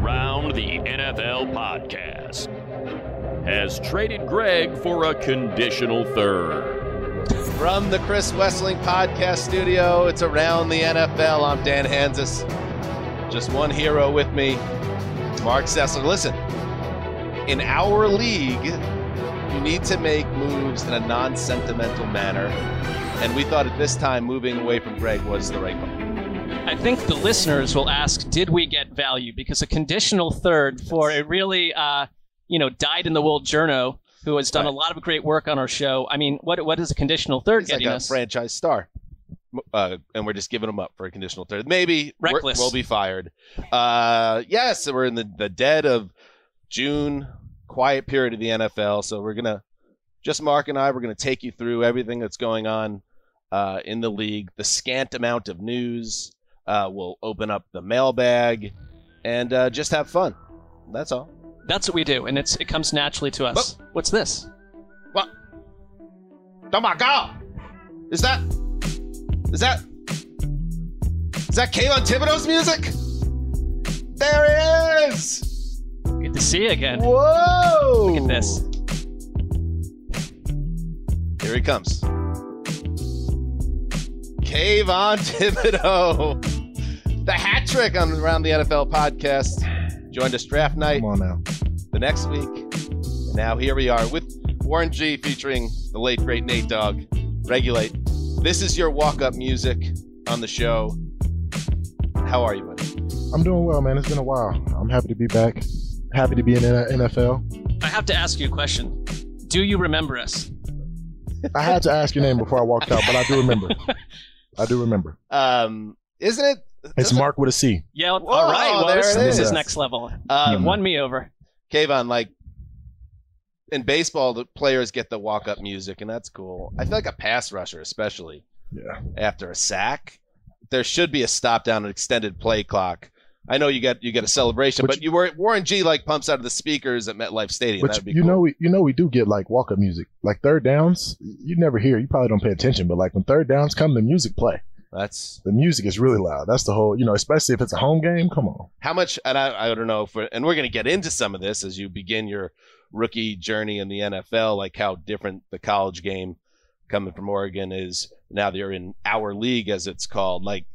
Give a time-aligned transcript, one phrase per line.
[0.00, 2.46] Around the NFL podcast
[3.44, 7.28] has traded Greg for a conditional third.
[7.58, 11.44] From the Chris Wesseling podcast studio, it's Around the NFL.
[11.46, 12.48] I'm Dan Hanzus.
[13.30, 14.54] Just one hero with me,
[15.44, 16.02] Mark Sessler.
[16.02, 16.34] Listen,
[17.46, 22.46] in our league, you need to make moves in a non sentimental manner.
[23.22, 25.99] And we thought at this time moving away from Greg was the right one.
[26.66, 29.32] I think the listeners will ask, did we get value?
[29.34, 32.06] Because a conditional third for a really, uh,
[32.48, 35.48] you know, dyed in the wool journo who has done a lot of great work
[35.48, 36.06] on our show.
[36.10, 38.08] I mean, what what is a conditional third He's like getting a us?
[38.08, 38.88] franchise star.
[39.74, 41.66] Uh, and we're just giving him up for a conditional third.
[41.66, 42.58] Maybe Reckless.
[42.58, 43.32] we'll be fired.
[43.72, 46.12] Uh, yes, we're in the, the dead of
[46.68, 47.26] June,
[47.66, 49.02] quiet period of the NFL.
[49.04, 49.62] So we're gonna
[50.22, 50.90] just Mark and I.
[50.92, 53.02] We're gonna take you through everything that's going on
[53.50, 56.30] uh, in the league, the scant amount of news.
[56.66, 58.72] Uh, we'll open up the mailbag
[59.24, 60.34] and uh, just have fun.
[60.92, 61.28] That's all.
[61.66, 63.76] That's what we do, and it's it comes naturally to us.
[63.92, 64.48] What's this?
[65.12, 65.28] What?
[66.72, 67.36] Oh my God!
[68.10, 68.40] Is that?
[69.52, 69.80] Is that?
[71.48, 72.92] Is that Kayvon Thibodeaux's music?
[74.16, 75.82] There it is!
[76.04, 77.00] Good to see you again.
[77.00, 78.12] Whoa!
[78.12, 78.64] Look at this.
[81.42, 82.02] Here he comes.
[84.50, 87.24] Kayvon Thibodeaux.
[87.24, 89.62] The hat trick on Around the NFL podcast.
[90.10, 91.02] Joined us draft night.
[91.02, 91.40] Come on now.
[91.92, 92.48] the next week.
[92.48, 94.28] And now here we are with
[94.62, 97.04] Warren G featuring the late great Nate Dogg.
[97.44, 97.92] Regulate.
[98.42, 99.78] This is your walk up music
[100.28, 100.96] on the show.
[102.26, 102.88] How are you, buddy?
[103.32, 103.98] I'm doing well, man.
[103.98, 104.60] It's been a while.
[104.76, 105.62] I'm happy to be back.
[106.12, 107.84] Happy to be in the NFL.
[107.84, 109.04] I have to ask you a question.
[109.46, 110.50] Do you remember us?
[111.54, 113.68] I had to ask your name before I walked out, but I do remember.
[114.60, 115.18] I do remember.
[115.30, 116.58] Um, isn't it?
[116.96, 117.82] It's Mark with a C.
[117.92, 118.12] Yeah.
[118.12, 118.70] Whoa, all right.
[118.72, 119.52] Well, there this, it this is is.
[119.52, 120.10] next level.
[120.28, 121.30] Um, You've won me over.
[121.72, 122.28] Kayvon, like
[123.72, 126.72] in baseball, the players get the walk up music, and that's cool.
[126.78, 129.00] I feel like a pass rusher, especially Yeah.
[129.16, 130.18] after a sack,
[130.70, 133.09] there should be a stop down an extended play clock.
[133.48, 136.04] I know you get you get a celebration, But but you were Warren G like
[136.04, 137.86] pumps out of the speakers at MetLife Stadium.
[138.04, 138.30] Be you cool.
[138.30, 141.16] know, we, you know, we do get like walk up music, like third downs.
[141.20, 141.98] You never hear.
[141.98, 144.60] You probably don't pay attention, but like when third downs come, the music play.
[144.92, 146.46] that's The music is really loud.
[146.46, 146.98] That's the whole.
[146.98, 148.28] You know, especially if it's a home game.
[148.28, 148.68] Come on.
[148.80, 151.10] how much and I, I don't know if we're, and we're going to get into
[151.10, 152.52] some of this as you begin your
[152.92, 156.36] rookie journey in the NFL like how different the college game
[156.88, 160.66] coming from Oregon is now they're in our league as it's called like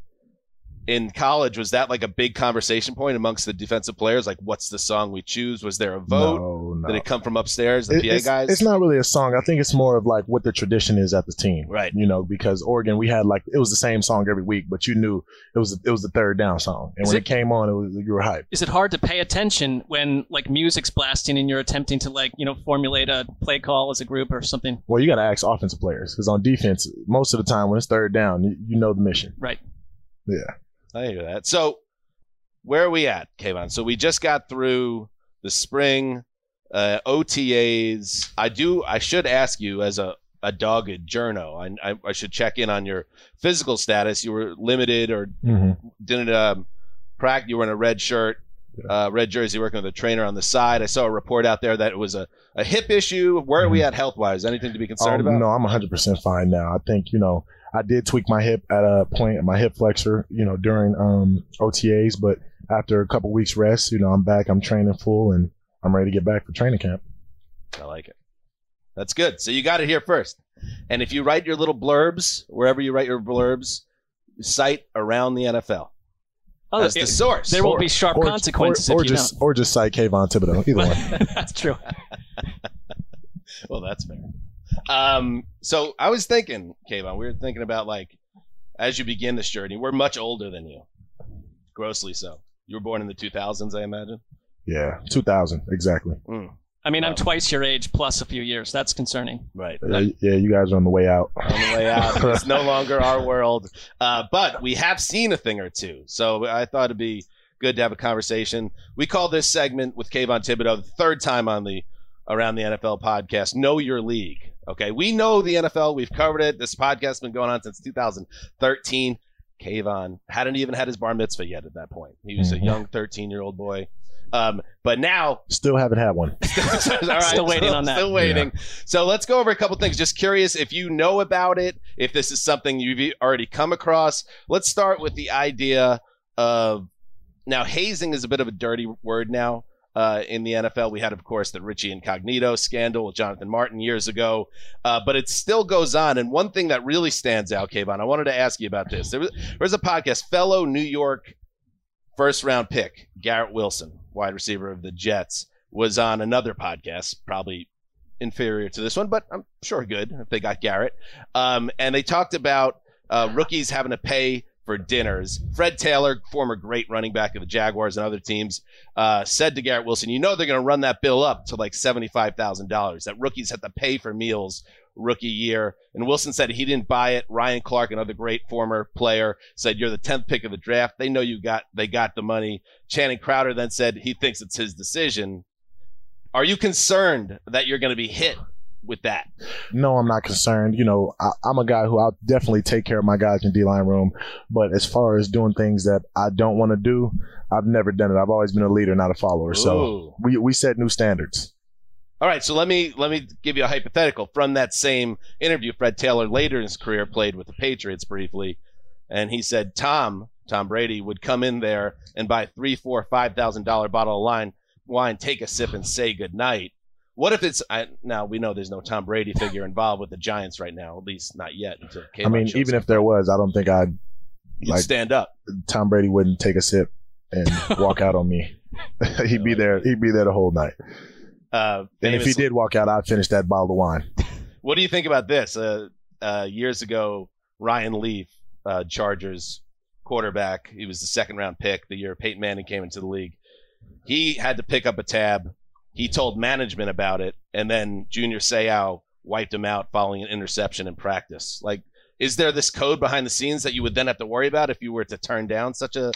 [0.87, 4.69] in college was that like a big conversation point amongst the defensive players like what's
[4.69, 6.87] the song we choose was there a vote No, no.
[6.87, 9.33] did it come from upstairs the It- PA it's, guys it's not really a song.
[9.35, 11.65] I think it's more of like what the tradition is at the team.
[11.67, 11.91] Right.
[11.95, 14.85] You know, because Oregon, we had like it was the same song every week, but
[14.87, 15.23] you knew
[15.55, 17.69] it was it was the third down song, and Is when it- it, came on,
[17.69, 18.45] it was you were hyped.
[18.51, 22.31] Is it hard to pay attention when like music's blasting and you're attempting to like
[22.37, 24.83] you know formulate a play call as a group or something?
[24.87, 27.77] Well, you got to ask offensive players because on defense, most of the time when
[27.77, 29.33] it's third down, you, you know the mission.
[29.39, 29.57] Right.
[30.27, 30.37] Yeah.
[30.95, 31.45] I hear that.
[31.45, 31.79] So,
[32.63, 33.71] where are we at, Kayvon?
[33.71, 35.09] So we just got through
[35.43, 36.23] the spring
[36.73, 38.31] uh, OTAs.
[38.37, 38.83] I do.
[38.83, 41.77] I should ask you as a a dogged journo.
[41.83, 43.05] I, I I should check in on your
[43.37, 44.23] physical status.
[44.23, 45.71] You were limited or hmm
[46.03, 46.65] didn't um,
[47.17, 48.37] Prac, you were in a red shirt,
[48.89, 50.81] uh, red jersey, working with a trainer on the side.
[50.81, 53.39] I saw a report out there that it was a, a hip issue.
[53.41, 54.43] Where are we at health wise?
[54.43, 55.39] Anything to be concerned Oh, about?
[55.39, 56.75] No, I'm 100% fine now.
[56.75, 57.45] I think, you know,
[57.75, 60.95] I did tweak my hip at a point, in my hip flexor, you know, during
[60.95, 62.39] um, OTAs, but
[62.69, 65.51] after a couple weeks rest, you know, I'm back, I'm training full, and
[65.83, 67.01] I'm ready to get back for training camp.
[67.79, 68.15] I like it.
[68.95, 69.41] That's good.
[69.41, 70.39] So you got it here first.
[70.89, 73.81] And if you write your little blurbs, wherever you write your blurbs,
[74.39, 75.89] cite around the NFL.
[76.71, 77.51] Oh, That's the source.
[77.51, 80.29] there won't be sharp Or, consequences or, or if you just or just cite Kayvon
[80.29, 80.77] Thibodeaux, either
[81.17, 81.27] one.
[81.33, 81.77] That's true.
[83.69, 84.17] well, that's fair.
[84.89, 88.09] Um, so I was thinking, Kayvon, we were thinking about like
[88.77, 90.83] as you begin this journey, we're much older than you,
[91.73, 92.41] grossly so.
[92.67, 94.19] You were born in the 2000s, I imagine.
[94.65, 96.15] Yeah, 2000 exactly.
[96.27, 96.49] Mm,
[96.83, 98.71] I mean, I'm twice your age plus a few years.
[98.71, 99.47] That's concerning.
[99.53, 99.79] right.
[99.87, 101.31] Yeah, yeah, you guys are on the way out.
[101.35, 102.23] on the way out.
[102.23, 103.69] It's no longer our world.
[104.01, 106.03] Uh, but we have seen a thing or two.
[106.07, 107.25] So I thought it'd be
[107.59, 108.71] good to have a conversation.
[108.95, 111.83] We call this segment with Kayvon Thibodeaux the third time on the
[112.27, 114.51] Around the NFL podcast, Know Your League.
[114.67, 114.91] Okay.
[114.91, 115.95] We know the NFL.
[115.95, 116.57] We've covered it.
[116.59, 119.17] This podcast has been going on since 2013.
[119.61, 122.15] Kayvon hadn't even had his bar mitzvah yet at that point.
[122.25, 122.65] He was a Mhm.
[122.65, 123.87] young 13 year old boy.
[124.33, 126.31] Um, but now Still haven't had one.
[126.57, 127.95] all right, Still waiting on that.
[127.95, 128.51] Still waiting.
[128.85, 129.95] So let's go over a couple things.
[129.97, 134.25] Just curious if you know about it, if this is something you've already come across.
[134.49, 136.01] Let's start with the idea
[136.37, 136.89] of
[137.45, 139.63] now hazing is a bit of a dirty word now.
[139.95, 143.79] Uh, in the NFL, we had, of course, the Richie Incognito scandal with Jonathan Martin
[143.79, 144.49] years ago,
[144.83, 146.17] uh, but it still goes on.
[146.17, 149.09] And one thing that really stands out, Kayvon, I wanted to ask you about this.
[149.09, 151.33] There was, there was a podcast, fellow New York
[152.17, 157.69] first round pick, Garrett Wilson, wide receiver of the Jets, was on another podcast, probably
[158.19, 160.93] inferior to this one, but I'm sure good if they got Garrett.
[161.33, 165.39] Um, and they talked about uh, rookies having to pay for dinners.
[165.55, 168.61] Fred Taylor, former great running back of the Jaguars and other teams,
[168.95, 171.55] uh, said to Garrett Wilson, "You know they're going to run that bill up to
[171.55, 173.05] like seventy-five thousand dollars.
[173.05, 174.63] That rookies have to pay for meals."
[174.97, 177.25] Rookie year, and Wilson said he didn't buy it.
[177.27, 180.97] Ryan Clark, another great former player, said you're the tenth pick of the draft.
[180.97, 182.61] They know you got they got the money.
[182.87, 185.43] Channing Crowder then said he thinks it's his decision.
[186.33, 188.37] Are you concerned that you're going to be hit
[188.85, 189.29] with that?
[189.71, 190.75] No, I'm not concerned.
[190.75, 193.51] You know, I, I'm a guy who I'll definitely take care of my guys in
[193.51, 194.11] D line room.
[194.49, 197.11] But as far as doing things that I don't want to do,
[197.51, 198.19] I've never done it.
[198.19, 199.53] I've always been a leader, not a follower.
[199.53, 201.53] So we we set new standards.
[202.21, 205.73] All right, so let me let me give you a hypothetical from that same interview.
[205.73, 208.57] Fred Taylor later in his career played with the Patriots briefly,
[209.09, 213.35] and he said Tom Tom Brady would come in there and buy three, four, five
[213.35, 214.53] thousand dollar bottle of wine,
[214.85, 216.71] wine, take a sip, and say goodnight.
[217.15, 220.17] What if it's I, now we know there's no Tom Brady figure involved with the
[220.17, 221.77] Giants right now, at least not yet.
[221.81, 223.97] Until I mean, even if there was, I don't think I'd
[224.63, 225.33] like- stand up,
[225.67, 226.91] Tom Brady wouldn't take a sip
[227.31, 228.55] and walk out on me.
[229.27, 229.79] he'd be there.
[229.79, 230.73] He'd be there the whole night.
[231.53, 234.03] uh, And if he did walk out, I'd finish that bottle of wine.
[234.61, 235.55] What do you think about this?
[235.55, 235.87] Uh,
[236.21, 237.29] uh, years ago,
[237.59, 238.27] Ryan Leaf,
[238.65, 239.61] uh, Chargers
[240.03, 243.37] quarterback, he was the second round pick the year Peyton Manning came into the league.
[244.05, 245.53] He had to pick up a tab.
[245.95, 250.87] He told management about it, and then Junior Seau wiped him out following an interception
[250.87, 251.59] in practice.
[251.63, 251.81] Like,
[252.19, 254.69] is there this code behind the scenes that you would then have to worry about
[254.69, 256.11] if you were to turn down such a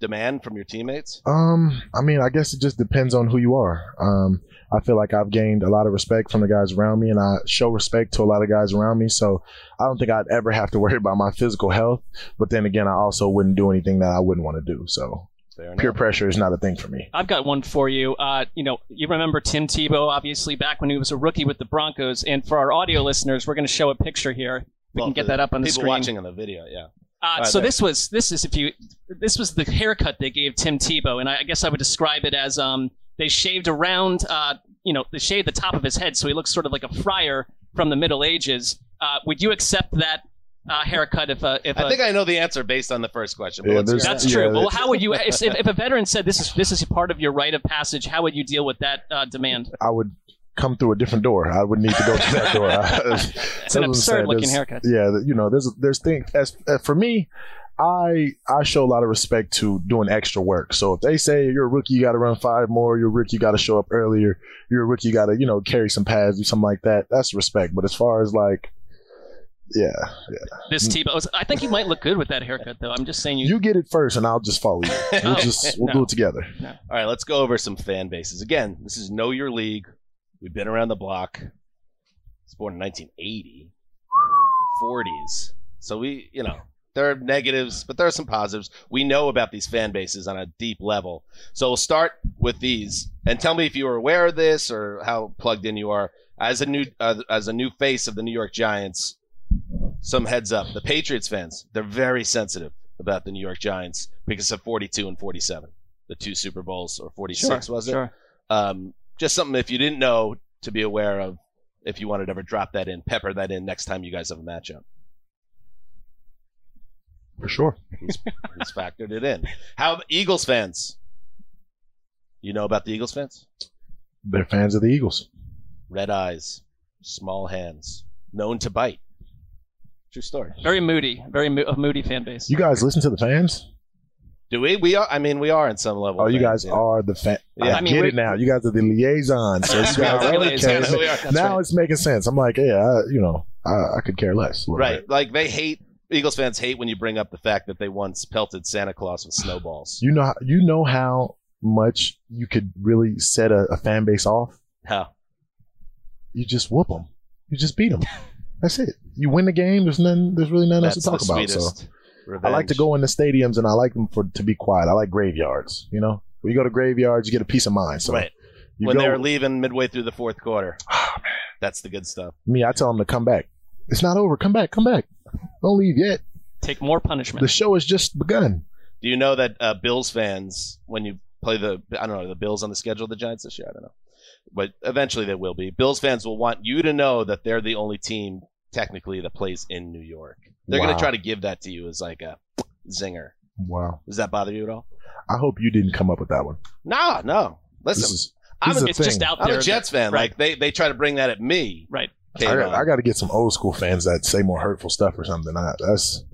[0.00, 1.22] demand from your teammates?
[1.24, 3.94] Um, I mean, I guess it just depends on who you are.
[4.00, 4.42] Um,
[4.72, 7.18] I feel like I've gained a lot of respect from the guys around me, and
[7.18, 9.08] I show respect to a lot of guys around me.
[9.08, 9.42] So
[9.78, 12.02] I don't think I'd ever have to worry about my physical health.
[12.38, 14.84] But then again, I also wouldn't do anything that I wouldn't want to do.
[14.86, 15.28] So
[15.64, 17.08] Fair peer pressure is not a thing for me.
[17.14, 18.14] I've got one for you.
[18.16, 21.58] Uh, you know, you remember Tim Tebow, obviously, back when he was a rookie with
[21.58, 22.22] the Broncos.
[22.24, 24.64] And for our audio listeners, we're going to show a picture here.
[24.94, 25.88] We Well, can get that up on the people screen.
[25.88, 26.64] watching on the video.
[26.68, 26.86] Yeah.
[27.22, 27.68] Uh, right, so there.
[27.68, 28.72] this was this is if you
[29.08, 32.24] this was the haircut they gave Tim Tebow, and I, I guess I would describe
[32.24, 35.96] it as um they shaved around uh you know they shaved the top of his
[35.96, 38.80] head so he looks sort of like a friar from the Middle Ages.
[39.02, 40.22] Uh, would you accept that
[40.68, 43.08] uh, haircut if a if I a, think I know the answer based on the
[43.08, 43.64] first question.
[43.64, 44.52] but Yeah, let's hear that's Yeah, true.
[44.52, 47.20] Well, how would you if, if a veteran said this is this is part of
[47.20, 48.06] your rite of passage?
[48.06, 49.72] How would you deal with that uh, demand?
[49.80, 50.14] I would
[50.56, 51.50] come through a different door.
[51.50, 52.70] I would need to go through that door.
[53.64, 54.82] It's an absurd looking haircut.
[54.84, 57.28] Yeah, you know, there's there's things as uh, for me.
[57.78, 60.74] I I show a lot of respect to doing extra work.
[60.74, 62.98] So if they say you're a rookie, you got to run five more.
[62.98, 64.38] You're a rookie, you got to show up earlier.
[64.70, 67.06] You're a rookie, you got to you know carry some pads, do something like that.
[67.10, 67.74] That's respect.
[67.74, 68.70] But as far as like,
[69.74, 69.92] yeah,
[70.70, 72.90] This Tebow, I think you might look good with that haircut, though.
[72.90, 73.46] I'm just saying you.
[73.46, 74.90] you get it first, and I'll just follow you.
[75.24, 76.46] We'll just we'll do it together.
[76.62, 78.42] All right, let's go over some fan bases.
[78.42, 79.86] Again, this is Know Your League.
[80.40, 81.40] We've been around the block.
[82.44, 83.70] It's born in 1980,
[84.82, 85.52] 40s.
[85.78, 86.58] So we, you know,
[86.94, 88.70] there are negatives, but there are some positives.
[88.90, 91.24] We know about these fan bases on a deep level.
[91.52, 95.00] So we'll start with these, and tell me if you were aware of this or
[95.04, 98.22] how plugged in you are as a new uh, as a new face of the
[98.22, 99.16] New York Giants.
[100.00, 104.50] Some heads up: the Patriots fans they're very sensitive about the New York Giants because
[104.52, 105.70] of 42 and 47,
[106.08, 107.92] the two Super Bowls, or 46 was it?
[107.92, 108.12] Sure.
[108.50, 111.38] Um, just something if you didn't know to be aware of.
[111.82, 114.28] If you wanted to ever drop that in, pepper that in next time you guys
[114.28, 114.82] have a matchup.
[117.40, 117.76] For sure.
[117.98, 118.18] He's,
[118.58, 119.44] he's factored it in.
[119.76, 120.98] How about Eagles fans?
[122.42, 123.46] You know about the Eagles fans?
[124.24, 125.30] They're fans of the Eagles.
[125.88, 126.60] Red eyes,
[127.02, 129.00] small hands, known to bite.
[130.12, 130.50] True story.
[130.62, 131.24] Very moody.
[131.30, 132.50] Very mo- a moody fan base.
[132.50, 133.70] You guys listen to the fans?
[134.50, 134.74] Do we?
[134.76, 135.06] We are.
[135.08, 136.22] I mean, we are in some level.
[136.22, 136.74] Oh, you fans, guys know.
[136.74, 137.38] are the fan.
[137.56, 137.66] Yeah.
[137.66, 138.34] I, I mean, get it now.
[138.34, 139.68] You guys are the liaisons.
[139.70, 140.86] So you guys are liaisons.
[140.88, 140.96] okay.
[140.98, 141.16] We are.
[141.16, 141.60] That's Now right.
[141.60, 142.26] it's making sense.
[142.26, 144.66] I'm like, yeah, I, you know, I, I could care less.
[144.68, 145.00] Right.
[145.02, 145.08] bit.
[145.10, 145.80] Like they hate.
[146.12, 149.24] Eagles fans hate when you bring up the fact that they once pelted Santa Claus
[149.24, 150.00] with snowballs.
[150.02, 154.26] You know, how- you know how much you could really set a, a fan base
[154.26, 154.58] off.
[154.84, 155.12] How?
[156.32, 157.06] You just whoop them.
[157.48, 158.02] You just beat them.
[158.60, 158.94] That's it.
[159.16, 159.84] You win the game.
[159.84, 160.34] There's nothing.
[160.34, 161.50] There's really nothing That's else to talk about.
[161.50, 161.88] So sweetest.
[162.44, 164.88] I like to go in the stadiums and I like them for to be quiet.
[164.88, 165.88] I like graveyards.
[165.90, 168.02] You know, when you go to graveyards, you get a peace of mind.
[168.02, 168.30] So right
[168.80, 170.76] you when go, they're leaving midway through the fourth quarter.
[170.92, 171.16] Oh,
[171.60, 172.34] That's the good stuff.
[172.46, 173.48] me, I tell them to come back.
[173.88, 174.36] It's not over.
[174.36, 174.70] Come back.
[174.70, 175.06] Come back.
[175.60, 176.20] Don't leave yet.
[176.62, 177.42] Take more punishment.
[177.42, 178.64] The show has just begun.
[179.02, 182.34] Do you know that uh, Bills fans, when you play the, I don't know, the
[182.36, 183.66] Bills on the schedule of the Giants this year?
[183.68, 183.92] I don't know.
[184.52, 185.70] But eventually they will be.
[185.70, 189.66] Bills fans will want you to know that they're the only team technically that plays
[189.68, 190.38] in New York.
[190.68, 192.36] They're going to try to give that to you as like a
[192.88, 193.30] zinger.
[193.58, 194.00] Wow.
[194.06, 194.86] Does that bother you at all?
[195.28, 196.56] I hope you didn't come up with that one.
[196.84, 197.58] No, no.
[197.84, 198.32] Listen, This is.
[198.62, 199.28] I'm, this a, is it's just thing.
[199.28, 199.58] out I'm there.
[199.58, 200.12] a Jets fan.
[200.12, 200.30] Right.
[200.30, 201.86] Like they, they try to bring that at me.
[201.90, 202.10] Right.
[202.36, 205.18] I got, I got to get some old school fans that say more hurtful stuff
[205.18, 205.56] or something.
[205.56, 206.24] I, that's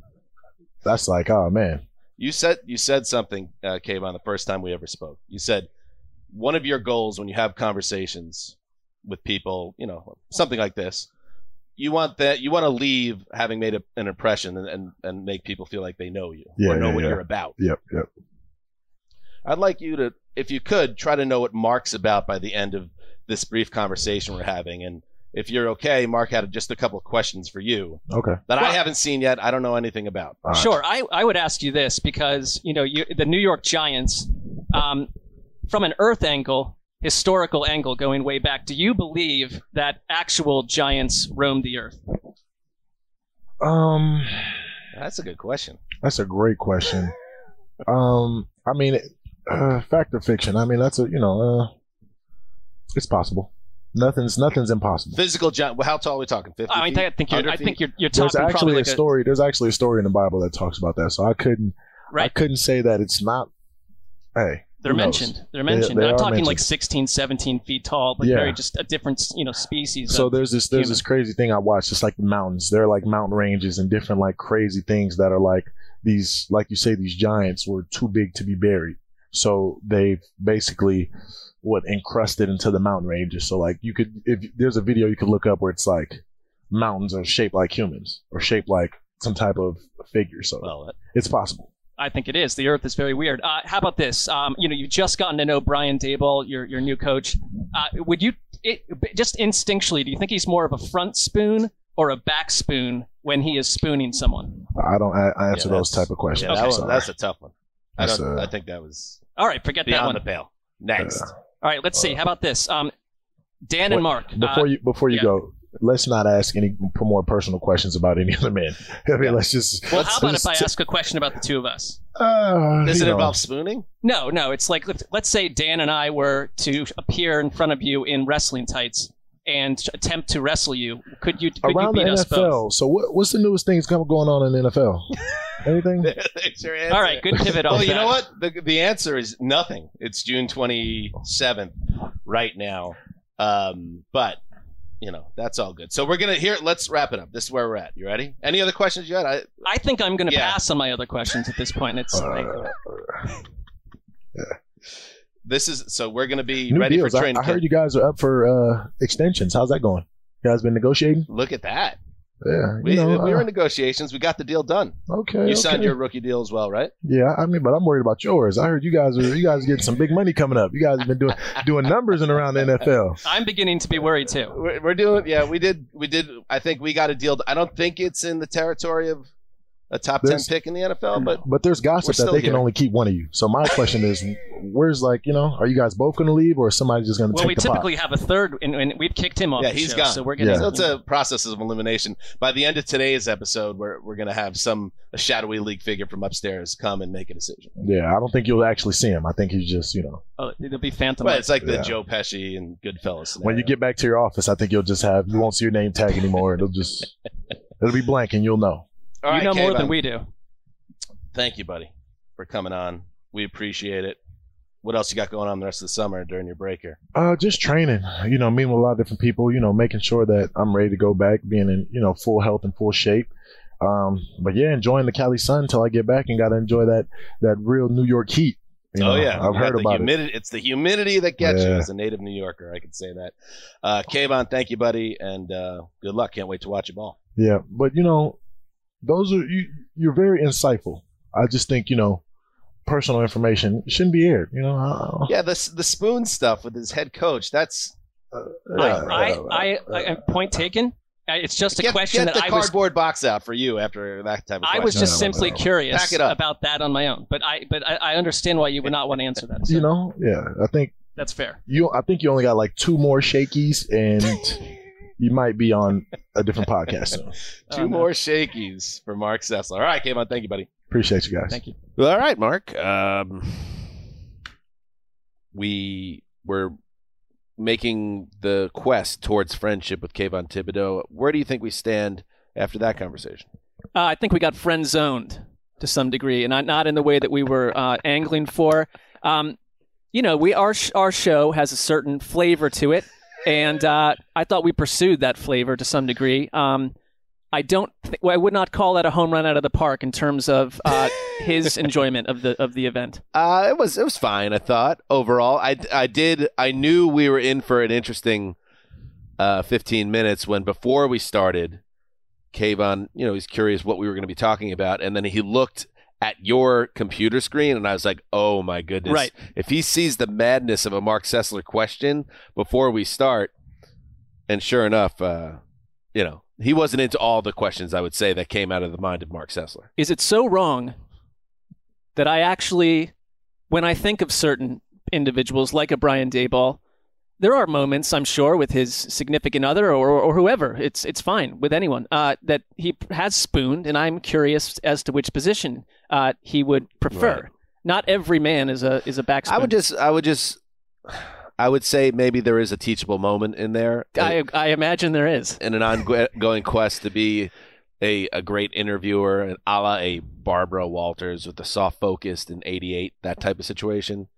[0.84, 1.86] that's like, oh man,
[2.18, 5.18] You said you said something, uh, Kayvon, the first time we ever spoke.
[5.28, 5.68] You said
[6.32, 8.56] one of your goals when you have conversations
[9.06, 11.08] with people, you know, something like this,
[11.76, 15.24] you want that you want to leave having made a, an impression and, and and
[15.24, 17.10] make people feel like they know you Yeah, or know yeah, what yeah.
[17.10, 17.54] you're about.
[17.58, 18.08] yep, yep.
[19.44, 22.52] I'd like you to, if you could, try to know what Mark's about by the
[22.54, 22.90] end of
[23.28, 24.82] this brief conversation we're having.
[24.82, 25.02] And
[25.32, 28.34] if you're okay, Mark had just a couple of questions for you Okay.
[28.48, 29.42] that I haven't seen yet.
[29.42, 30.36] I don't know anything about.
[30.42, 30.56] All right.
[30.60, 30.82] Sure.
[30.84, 34.26] I, I would ask you this because, you know, you, the New York Giants,
[34.74, 35.08] um,
[35.68, 41.28] from an Earth angle, historical angle going way back, do you believe that actual giants
[41.32, 41.96] roamed the Earth?
[43.60, 44.24] Um,
[44.98, 45.78] That's a good question.
[46.02, 47.12] that's a great question.
[47.86, 48.98] um, I mean,
[49.50, 50.56] uh, fact or fiction?
[50.56, 51.66] I mean, that's a you know, uh,
[52.96, 53.52] it's possible.
[53.94, 55.16] Nothing's nothing's impossible.
[55.16, 55.76] Physical giant.
[55.76, 56.52] Well, How tall are we talking?
[56.56, 56.74] Fifty.
[56.74, 57.04] I mean, feet?
[57.06, 59.22] I think you're, I think you're, you're There's talking actually probably a like a, story.
[59.22, 61.12] There's actually a story in the Bible that talks about that.
[61.12, 61.72] So I couldn't,
[62.12, 62.24] Right.
[62.26, 63.50] I couldn't say that it's not.
[64.34, 65.20] Hey, They're who knows?
[65.20, 65.46] mentioned.
[65.52, 65.98] They're mentioned.
[66.00, 68.36] they I'm are talking like 16, 17 feet tall, but Yeah.
[68.36, 70.14] very just a different, you know, species.
[70.14, 70.90] So there's this there's human.
[70.90, 71.90] this crazy thing I watched.
[71.90, 72.70] It's like the mountains.
[72.70, 75.66] They're like mountain ranges and different like crazy things that are like
[76.04, 78.96] these, like you say, these giants were too big to be buried.
[79.32, 81.10] So they've basically
[81.62, 83.48] what encrusted into the mountain ranges.
[83.48, 86.22] So like you could, if there's a video you could look up where it's like
[86.70, 89.76] mountains are shaped like humans or shaped like some type of
[90.12, 90.42] figure.
[90.44, 91.72] So Well, it's possible.
[91.98, 92.54] I think it is.
[92.54, 93.40] The Earth is very weird.
[93.42, 94.28] Uh, how about this?
[94.28, 97.36] Um, you know, you've just gotten to know Brian Daboll, your your new coach.
[97.74, 98.84] Uh, would you it,
[99.16, 100.04] just instinctually?
[100.04, 103.56] Do you think he's more of a front spoon or a back spoon when he
[103.56, 104.66] is spooning someone?
[104.84, 106.50] I don't I, I answer Yeah, those type of questions.
[106.50, 107.52] yeah, that I'm one, that's a tough one.
[107.98, 108.38] I That's, don't.
[108.38, 110.14] uh, I think that was All right, forget that one.
[110.14, 110.52] the pale.
[110.80, 111.22] Next.
[111.22, 111.26] Uh,
[111.62, 112.12] All right, let's see.
[112.12, 112.68] How about this?
[112.68, 112.92] Um,
[113.66, 114.28] Dan and Mark.
[114.38, 115.22] before uh, you before you yeah.
[115.22, 118.74] go, let's not ask any more personal questions about any other men.
[119.08, 119.84] I mean, let's just.
[119.90, 122.00] well, let's how about if I t- ask a question about the two of us?
[122.14, 123.84] Uh, Does it know, involve spooning?
[124.02, 124.52] No, no.
[124.52, 128.04] It's like let's, let's say Dan and I were to appear in front of you
[128.04, 129.12] in wrestling tights
[129.46, 131.02] and attempt to wrestle you.
[131.20, 132.38] Could you could around you the beat us both?
[132.38, 132.72] NFL?
[132.72, 135.00] So what, what's the newest things come going on in the NFL?
[135.66, 136.02] Anything?
[136.02, 136.94] There's your answer.
[136.94, 137.96] All right, good pivot off Well, you that.
[137.96, 138.28] know what?
[138.40, 139.88] The, the answer is nothing.
[139.98, 141.72] It's June 27th
[142.24, 142.94] right now.
[143.38, 144.36] Um, but,
[145.06, 145.92] you know, that's all good.
[145.92, 146.56] So we're going to here.
[146.60, 147.30] Let's wrap it up.
[147.30, 147.92] This is where we're at.
[147.96, 148.34] You ready?
[148.42, 149.24] Any other questions you had?
[149.24, 150.50] I, I think I'm going to Yeah.
[150.50, 151.96] pass on my other questions at this point.
[152.00, 152.44] It's like,
[154.38, 154.54] Uh,
[155.44, 157.12] this is so we're going to be new ready deals.
[157.12, 157.38] for I, training.
[157.40, 159.54] I heard you guys are up for uh, extensions.
[159.54, 160.04] How's that going?
[160.42, 161.24] You guys been negotiating?
[161.28, 161.98] Look at that.
[162.44, 164.12] Yeah, We, you know, we were uh, in negotiations.
[164.12, 164.92] We got the deal done.
[165.08, 165.48] okay.
[165.48, 166.90] You signed your rookie deal as well, right?
[167.02, 168.58] Yeah, I mean, but I'm worried about yours.
[168.58, 170.72] I heard you guys are you guys are getting some big money coming up.
[170.74, 171.34] You guys have been doing
[171.66, 173.22] doing numbers in around the NFL.
[173.24, 174.52] I'm beginning to be worried too.
[174.54, 175.26] We're, we're doing.
[175.26, 175.86] Yeah, we did.
[175.92, 176.28] We did.
[176.50, 177.38] I think we got a deal.
[177.46, 179.26] I don't think it's in the territory of
[179.90, 182.54] a top ten pick in the NFL, but But there's gossip that still they can
[182.56, 183.28] only keep one of you.
[183.30, 184.24] So my question is,
[184.62, 187.18] where's like you know, are you guys both going to leave, or is somebody just
[187.18, 187.72] going to Well, take we the biggest thing?
[187.72, 188.10] Well we typically pot?
[188.10, 189.62] have a third, and, and we've kicked him off.
[189.62, 190.12] yeah, the he's show, gone.
[190.12, 190.52] So we're gonna.
[190.52, 190.58] Yeah.
[190.58, 192.16] So it's a process of elimination.
[192.40, 196.06] By the end of today's episode, we're we're gonna have some a shadowy league figure
[196.06, 197.70] from upstairs come and make a decision.
[197.84, 199.24] Yeah, I don't think you'll actually see him.
[199.24, 201.24] I think he's just you know, oh, it'll be Phantom.
[201.24, 201.82] But it's like the Yeah.
[201.82, 203.38] Joe Pesci and Goodfellas.
[203.40, 205.64] when you get back to your office, I think you'll just have you won't see
[205.64, 206.54] your name tag anymore.
[206.54, 207.16] It'll just
[207.80, 208.88] it'll be blank, and you'll know.
[209.22, 210.26] All you right, know more than we do.
[211.34, 211.90] Thank you, buddy,
[212.36, 213.02] for coming on.
[213.32, 214.18] We appreciate it.
[214.82, 216.98] What else you got going on the rest of the summer during your break here?
[217.14, 218.02] Uh, just training.
[218.28, 219.52] You know, meeting with a lot of different people.
[219.52, 222.40] You know, making sure that I'm ready to go back, being in you know full
[222.40, 223.28] health and full shape.
[223.80, 226.86] Um, but yeah, enjoying the Cali sun until I get back and got to enjoy
[226.86, 227.08] that
[227.40, 228.58] that real New York heat.
[228.94, 230.34] You know, oh yeah, I've You heard got the about it.
[230.34, 231.72] It's the humidity that gets you.
[231.72, 233.32] As a native New Yorker, I can say that.
[233.82, 236.32] Uh, Kayvon, thank you, buddy, and uh, good luck.
[236.32, 237.20] Can't wait to watch you ball.
[237.36, 238.38] Yeah, but you know,
[239.02, 239.66] those are you.
[239.96, 241.02] You're very insightful.
[241.34, 242.22] I just think you know,
[242.86, 244.50] personal information shouldn't be aired.
[244.52, 247.50] You know, Yeah, the the spoon stuff with his head coach.
[247.50, 247.96] That's
[248.32, 248.38] I,
[248.80, 249.78] uh, I, I,
[250.12, 250.92] I, point taken.
[251.28, 252.66] Uh, It's just a get, question get that the I was.
[252.66, 255.50] cardboard box out for you after that type of I was just No, no, simply
[255.50, 255.56] no.
[255.56, 256.36] curious Pack it up.
[256.36, 259.08] about that on my own, but I, but I, I understand why you would not
[259.08, 259.66] want to answer that.
[259.66, 260.44] So you know, yeah.
[260.62, 261.60] I think that's fair.
[261.66, 261.90] you.
[261.90, 264.22] I think you only got like two more shakies, and
[265.18, 267.32] you might be on a different podcast soon.
[267.72, 267.88] Two Oh, no.
[267.88, 269.72] more shakies for Mark Sessler.
[269.76, 270.68] All right, Kayvon, thank you, buddy.
[270.88, 271.50] Appreciate you guys.
[271.50, 271.74] Thank you.
[271.96, 272.74] Well, all right, Mark.
[272.76, 273.42] Um,
[275.54, 276.72] we were
[277.58, 281.02] making the quest towards friendship with Kayvon Thibodeaux.
[281.08, 282.22] Where do you think we stand
[282.54, 283.48] after that conversation?
[283.94, 285.40] Uh, I think we got friend zoned
[285.80, 288.88] to some degree, and not not in the way that we were uh, angling for.
[289.22, 289.58] Um,
[290.12, 293.04] you know, we our sh- our show has a certain flavor to it,
[293.46, 296.50] and uh, I thought we pursued that flavor to some degree.
[296.52, 296.94] Um,
[297.52, 297.92] I don't.
[298.02, 300.12] Th- well, I would not call that a home run out of the park in
[300.12, 303.20] terms of uh, his enjoyment of the of the event.
[303.32, 304.52] Uh, it was it was fine.
[304.52, 308.56] I thought overall, I I did I knew we were in for an interesting
[309.38, 311.80] uh, 15 minutes when before we started,
[312.52, 315.24] Kayvon, you know, he's curious what we were going to be talking about, and then
[315.24, 315.86] he looked
[316.20, 319.32] at your computer screen, and I was like, oh my goodness, Right.
[319.54, 322.24] If he sees the madness of a Mark Sessler question
[322.54, 323.52] before we start,
[324.48, 325.56] and sure enough, uh,
[326.14, 328.92] you know, he wasn't into all the questions I would say that came out of
[328.92, 329.88] the mind of Mark Sessler.
[329.96, 330.94] Is it so wrong
[332.14, 333.12] that I actually,
[333.68, 334.80] when I think of certain
[335.12, 336.78] individuals like a Brian Daboll,
[337.38, 340.76] there are moments, I'm sure, with his significant other or, or whoever.
[340.76, 345.12] It's it's fine with anyone uh, that he has spooned, and I'm curious as to
[345.12, 347.34] which position uh, he would prefer.
[347.34, 347.52] Right.
[347.84, 350.58] Not every man is a is a back I would just, I would just,
[351.58, 355.28] I would say maybe there is a teachable moment in there, I, I imagine there
[355.28, 355.56] is.
[355.58, 357.50] in an ongoing quest to be
[358.02, 362.62] a, a great interviewer, and a la a Barbara Walters with the soft focused in
[362.64, 364.28] '88, that type of situation.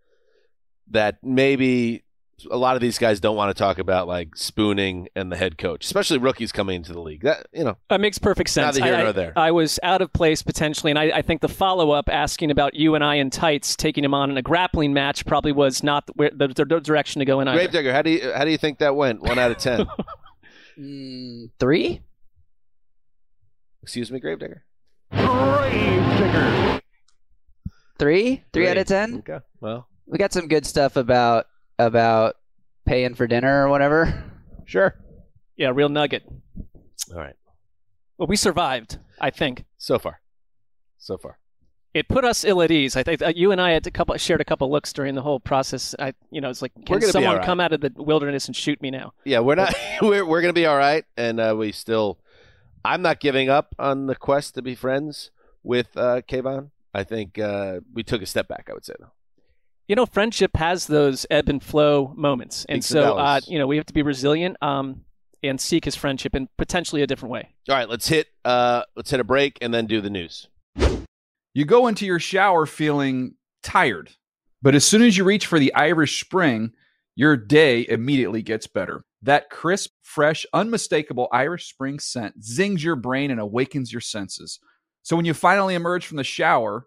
[0.90, 2.02] That maybe
[2.50, 5.58] a lot of these guys don't want to talk about like spooning and the head
[5.58, 7.22] coach, especially rookies coming into the league.
[7.22, 8.76] That you know, that makes perfect sense.
[8.78, 9.32] Neither here I, nor there.
[9.36, 12.74] I was out of place potentially, and I, I think the follow up asking about
[12.74, 16.06] you and I in tights, taking him on in a grappling match, probably was not
[16.06, 17.58] the, where- the, the direction to go in either.
[17.58, 19.20] Gravedigger, how do you how do you think that went?
[19.22, 19.86] One out of ten.
[20.78, 22.02] Mm, three?
[23.82, 24.62] Excuse me, Gravedigger.
[27.98, 28.44] Three?
[28.52, 29.16] Three out of ten?
[29.28, 29.38] Okay.
[29.60, 31.46] Well, We got some good stuff about
[31.78, 32.36] about
[32.86, 34.24] paying for dinner or whatever.
[34.64, 34.96] sure.
[35.56, 36.22] Yeah, real nugget.
[37.12, 37.34] All right.
[38.16, 39.64] Well, we survived, I think.
[39.76, 40.20] So far,
[40.98, 41.38] so far.
[41.94, 42.96] It put us ill at ease.
[42.96, 45.22] I think uh, you and I had a couple shared a couple looks during the
[45.22, 45.94] whole process.
[45.98, 47.46] I, you know, it's like, can someone all right.
[47.46, 49.14] come out of the wilderness and shoot me now?
[49.24, 49.74] Yeah, we're not.
[50.02, 52.18] we're we're gonna be all right, and uh, we still.
[52.84, 55.30] I'm not giving up on the quest to be friends
[55.62, 56.70] with uh, Kayvon.
[56.94, 58.68] I think uh, we took a step back.
[58.70, 59.12] I would say though.
[59.88, 63.66] You know, friendship has those ebb and flow moments, and Peaks so uh, you know
[63.66, 65.00] we have to be resilient um,
[65.42, 67.48] and seek his friendship in potentially a different way.
[67.70, 68.26] All right, let's hit.
[68.44, 70.46] Uh, let's hit a break and then do the news.
[71.54, 74.10] You go into your shower feeling tired,
[74.60, 76.72] but as soon as you reach for the Irish Spring,
[77.16, 79.04] your day immediately gets better.
[79.22, 84.60] That crisp, fresh, unmistakable Irish Spring scent zings your brain and awakens your senses.
[85.02, 86.86] So when you finally emerge from the shower,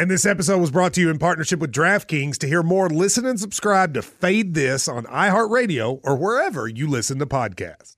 [0.00, 2.38] And this episode was brought to you in partnership with DraftKings.
[2.38, 7.18] To hear more, listen and subscribe to Fade This on iHeartRadio or wherever you listen
[7.18, 7.97] to podcasts.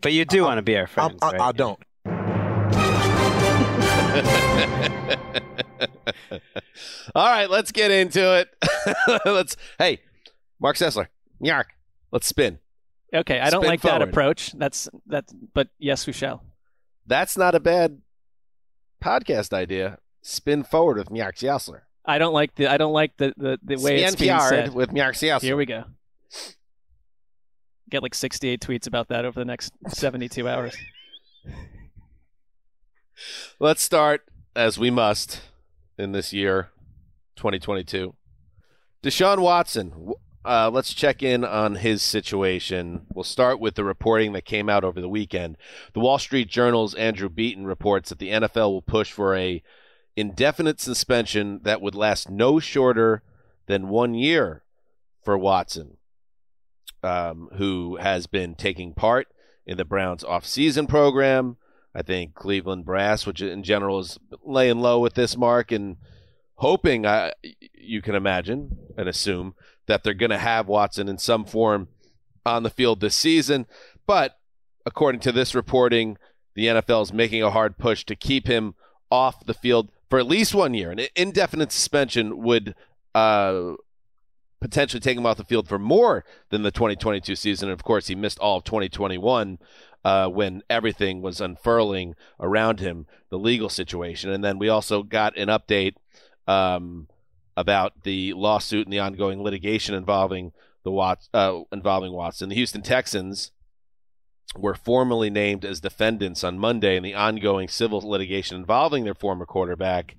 [0.00, 1.40] But you do want to be our friends, I, right?
[1.40, 1.78] I don't.
[7.14, 8.48] All right, let's get into it.
[9.24, 9.56] let's.
[9.78, 10.00] Hey,
[10.60, 11.06] Mark Sessler,
[11.40, 11.68] Yark,
[12.10, 12.58] let's spin.
[13.14, 14.52] Okay, I don't Spin like that approach.
[14.52, 16.42] That's that, but yes, we shall.
[17.06, 18.00] That's not a bad
[19.02, 19.98] podcast idea.
[20.22, 21.80] Spin forward with Mjark Sessler.
[22.04, 24.74] I don't like the I don't like the the, the way it's Spin being said.
[24.74, 25.42] with Mjark Sessler.
[25.42, 25.84] Here we go.
[27.92, 30.74] Get like 68 tweets about that over the next 72 hours.
[33.60, 34.22] Let's start
[34.56, 35.42] as we must
[35.98, 36.70] in this year,
[37.36, 38.14] 2022.
[39.02, 40.14] Deshaun Watson.
[40.42, 43.06] Uh, let's check in on his situation.
[43.14, 45.58] We'll start with the reporting that came out over the weekend.
[45.92, 49.62] The Wall Street Journal's Andrew Beaton reports that the NFL will push for a
[50.16, 53.22] indefinite suspension that would last no shorter
[53.66, 54.62] than one year
[55.22, 55.98] for Watson,
[57.02, 59.28] um, who has been taking part
[59.66, 61.56] in the Browns off-season program.
[61.94, 65.96] I think Cleveland brass, which in general is laying low with this mark and
[66.56, 67.04] hoping,
[67.74, 69.54] you can imagine and assume
[69.86, 71.88] that they're going to have Watson in some form
[72.46, 73.66] on the field this season.
[74.06, 74.38] But
[74.86, 76.16] according to this reporting,
[76.54, 78.74] the NFL is making a hard push to keep him
[79.10, 80.90] off the field for at least one year.
[80.90, 82.74] An indefinite suspension would
[83.14, 83.72] uh,
[84.62, 87.68] potentially take him off the field for more than the 2022 season.
[87.68, 89.58] And of course, he missed all of 2021
[90.04, 94.30] uh, when everything was unfurling around him, the legal situation.
[94.30, 95.94] And then we also got an update
[96.46, 97.08] um,
[97.56, 100.52] about the lawsuit and the ongoing litigation involving
[100.84, 102.48] the Wat- uh, involving Watson.
[102.48, 103.52] The Houston Texans
[104.56, 109.46] were formally named as defendants on Monday in the ongoing civil litigation involving their former
[109.46, 110.16] quarterback.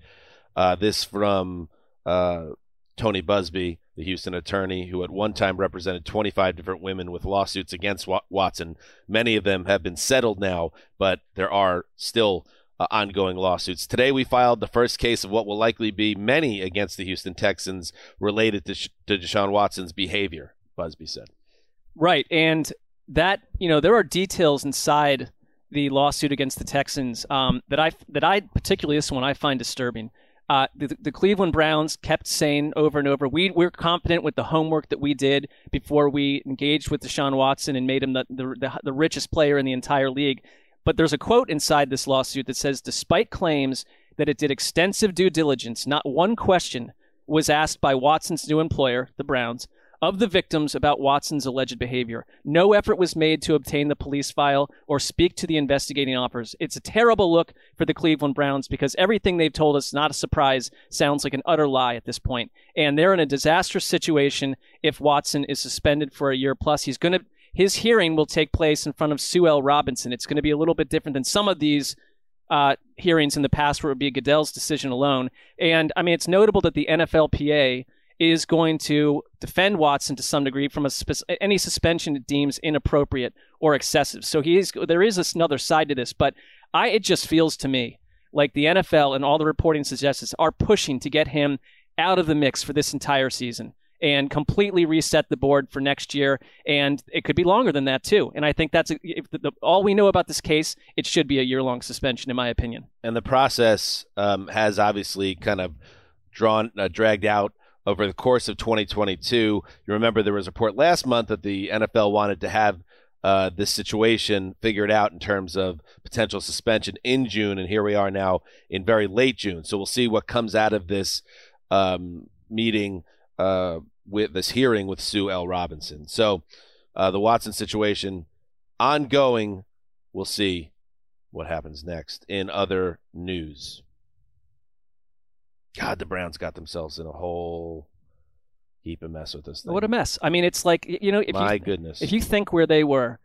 [0.55, 1.69] Uh, this from
[2.05, 2.47] uh,
[2.95, 7.73] Tony Buzbee, the Houston attorney who at one time represented 25 different women with lawsuits
[7.73, 8.75] against Watson.
[9.07, 12.45] Many of them have been settled now, but there are still
[12.79, 13.85] uh, ongoing lawsuits.
[13.85, 17.35] Today, we filed the first case of what will likely be many against the Houston
[17.35, 18.73] Texans related to,
[19.05, 21.29] to Deshaun Watson's behavior, Buzbee said.
[21.95, 22.71] Right, and
[23.07, 25.31] that you know there are details inside
[25.71, 29.59] the lawsuit against the Texans um, that I that I particularly this one I find
[29.59, 30.09] disturbing.
[30.49, 34.43] Uh, the, the Cleveland Browns kept saying over and over, we we're confident with the
[34.43, 38.55] homework that we did before we engaged with Deshaun Watson and made him the, the
[38.59, 40.43] the the richest player in the entire league.
[40.83, 43.85] But there's a quote inside this lawsuit that says, despite claims
[44.17, 46.91] that it did extensive due diligence, not one question
[47.25, 49.67] was asked by Watson's new employer, the Browns,
[50.03, 52.25] of the victims about Watson's alleged behavior.
[52.43, 56.57] No effort was made to obtain the police file or speak to the investigating officers.
[56.59, 60.13] It's a terrible look for the Cleveland Browns because everything they've told us, not a
[60.13, 62.51] surprise, sounds like an utter lie at this point.
[62.75, 66.83] And they're in a disastrous situation if Watson is suspended for a year plus.
[66.83, 69.61] He's going to his hearing will take place in front of Sue L.
[69.61, 70.11] Robinson.
[70.11, 71.95] It's going to be a little bit different than some of these
[72.49, 75.29] uh, hearings in the past where it would be Goodell's decision alone.
[75.59, 77.85] And I mean, it's notable that the NFLPA
[78.19, 83.33] is going to defend Watson to some degree from spe- any suspension it deems inappropriate
[83.59, 84.23] or excessive.
[84.23, 86.33] So he is there is another side to this, but
[86.73, 87.99] I it just feels to me
[88.31, 91.59] like the NFL and all the reporting suggests are pushing to get him
[91.97, 93.73] out of the mix for this entire season.
[94.01, 96.37] and completely reset the board for next year.
[96.67, 98.33] And it could be longer than that too.
[98.35, 100.75] And I think that's if the, the, all we know about this case.
[100.97, 102.87] It should be a year long suspension, in my opinion.
[103.01, 105.75] And the process um, has obviously kind of
[106.33, 107.53] drawn, uh, dragged out
[107.85, 109.37] over the course of 2022.
[109.37, 112.81] You remember there was a report last month that the NFL wanted to have
[113.23, 117.95] uh, this situation figured out in terms of potential suspension in June, and here we
[117.95, 119.63] are now in very late June.
[119.63, 121.21] So we'll see what comes out of this
[121.71, 123.03] um, meeting
[123.39, 125.47] uh, with this hearing with Sue L.
[125.47, 126.07] Robinson.
[126.07, 126.43] So
[126.95, 128.25] uh, the Watson situation
[128.79, 129.63] ongoing.
[130.11, 130.71] We'll see
[131.31, 132.25] what happens next.
[132.27, 133.82] In other news,
[135.77, 137.87] God, the Browns got themselves in a whole
[138.81, 139.73] heap of mess with this thing.
[139.73, 140.19] What a mess!
[140.21, 142.01] I mean, it's like you know, if My you, goodness.
[142.01, 143.19] if you think where they were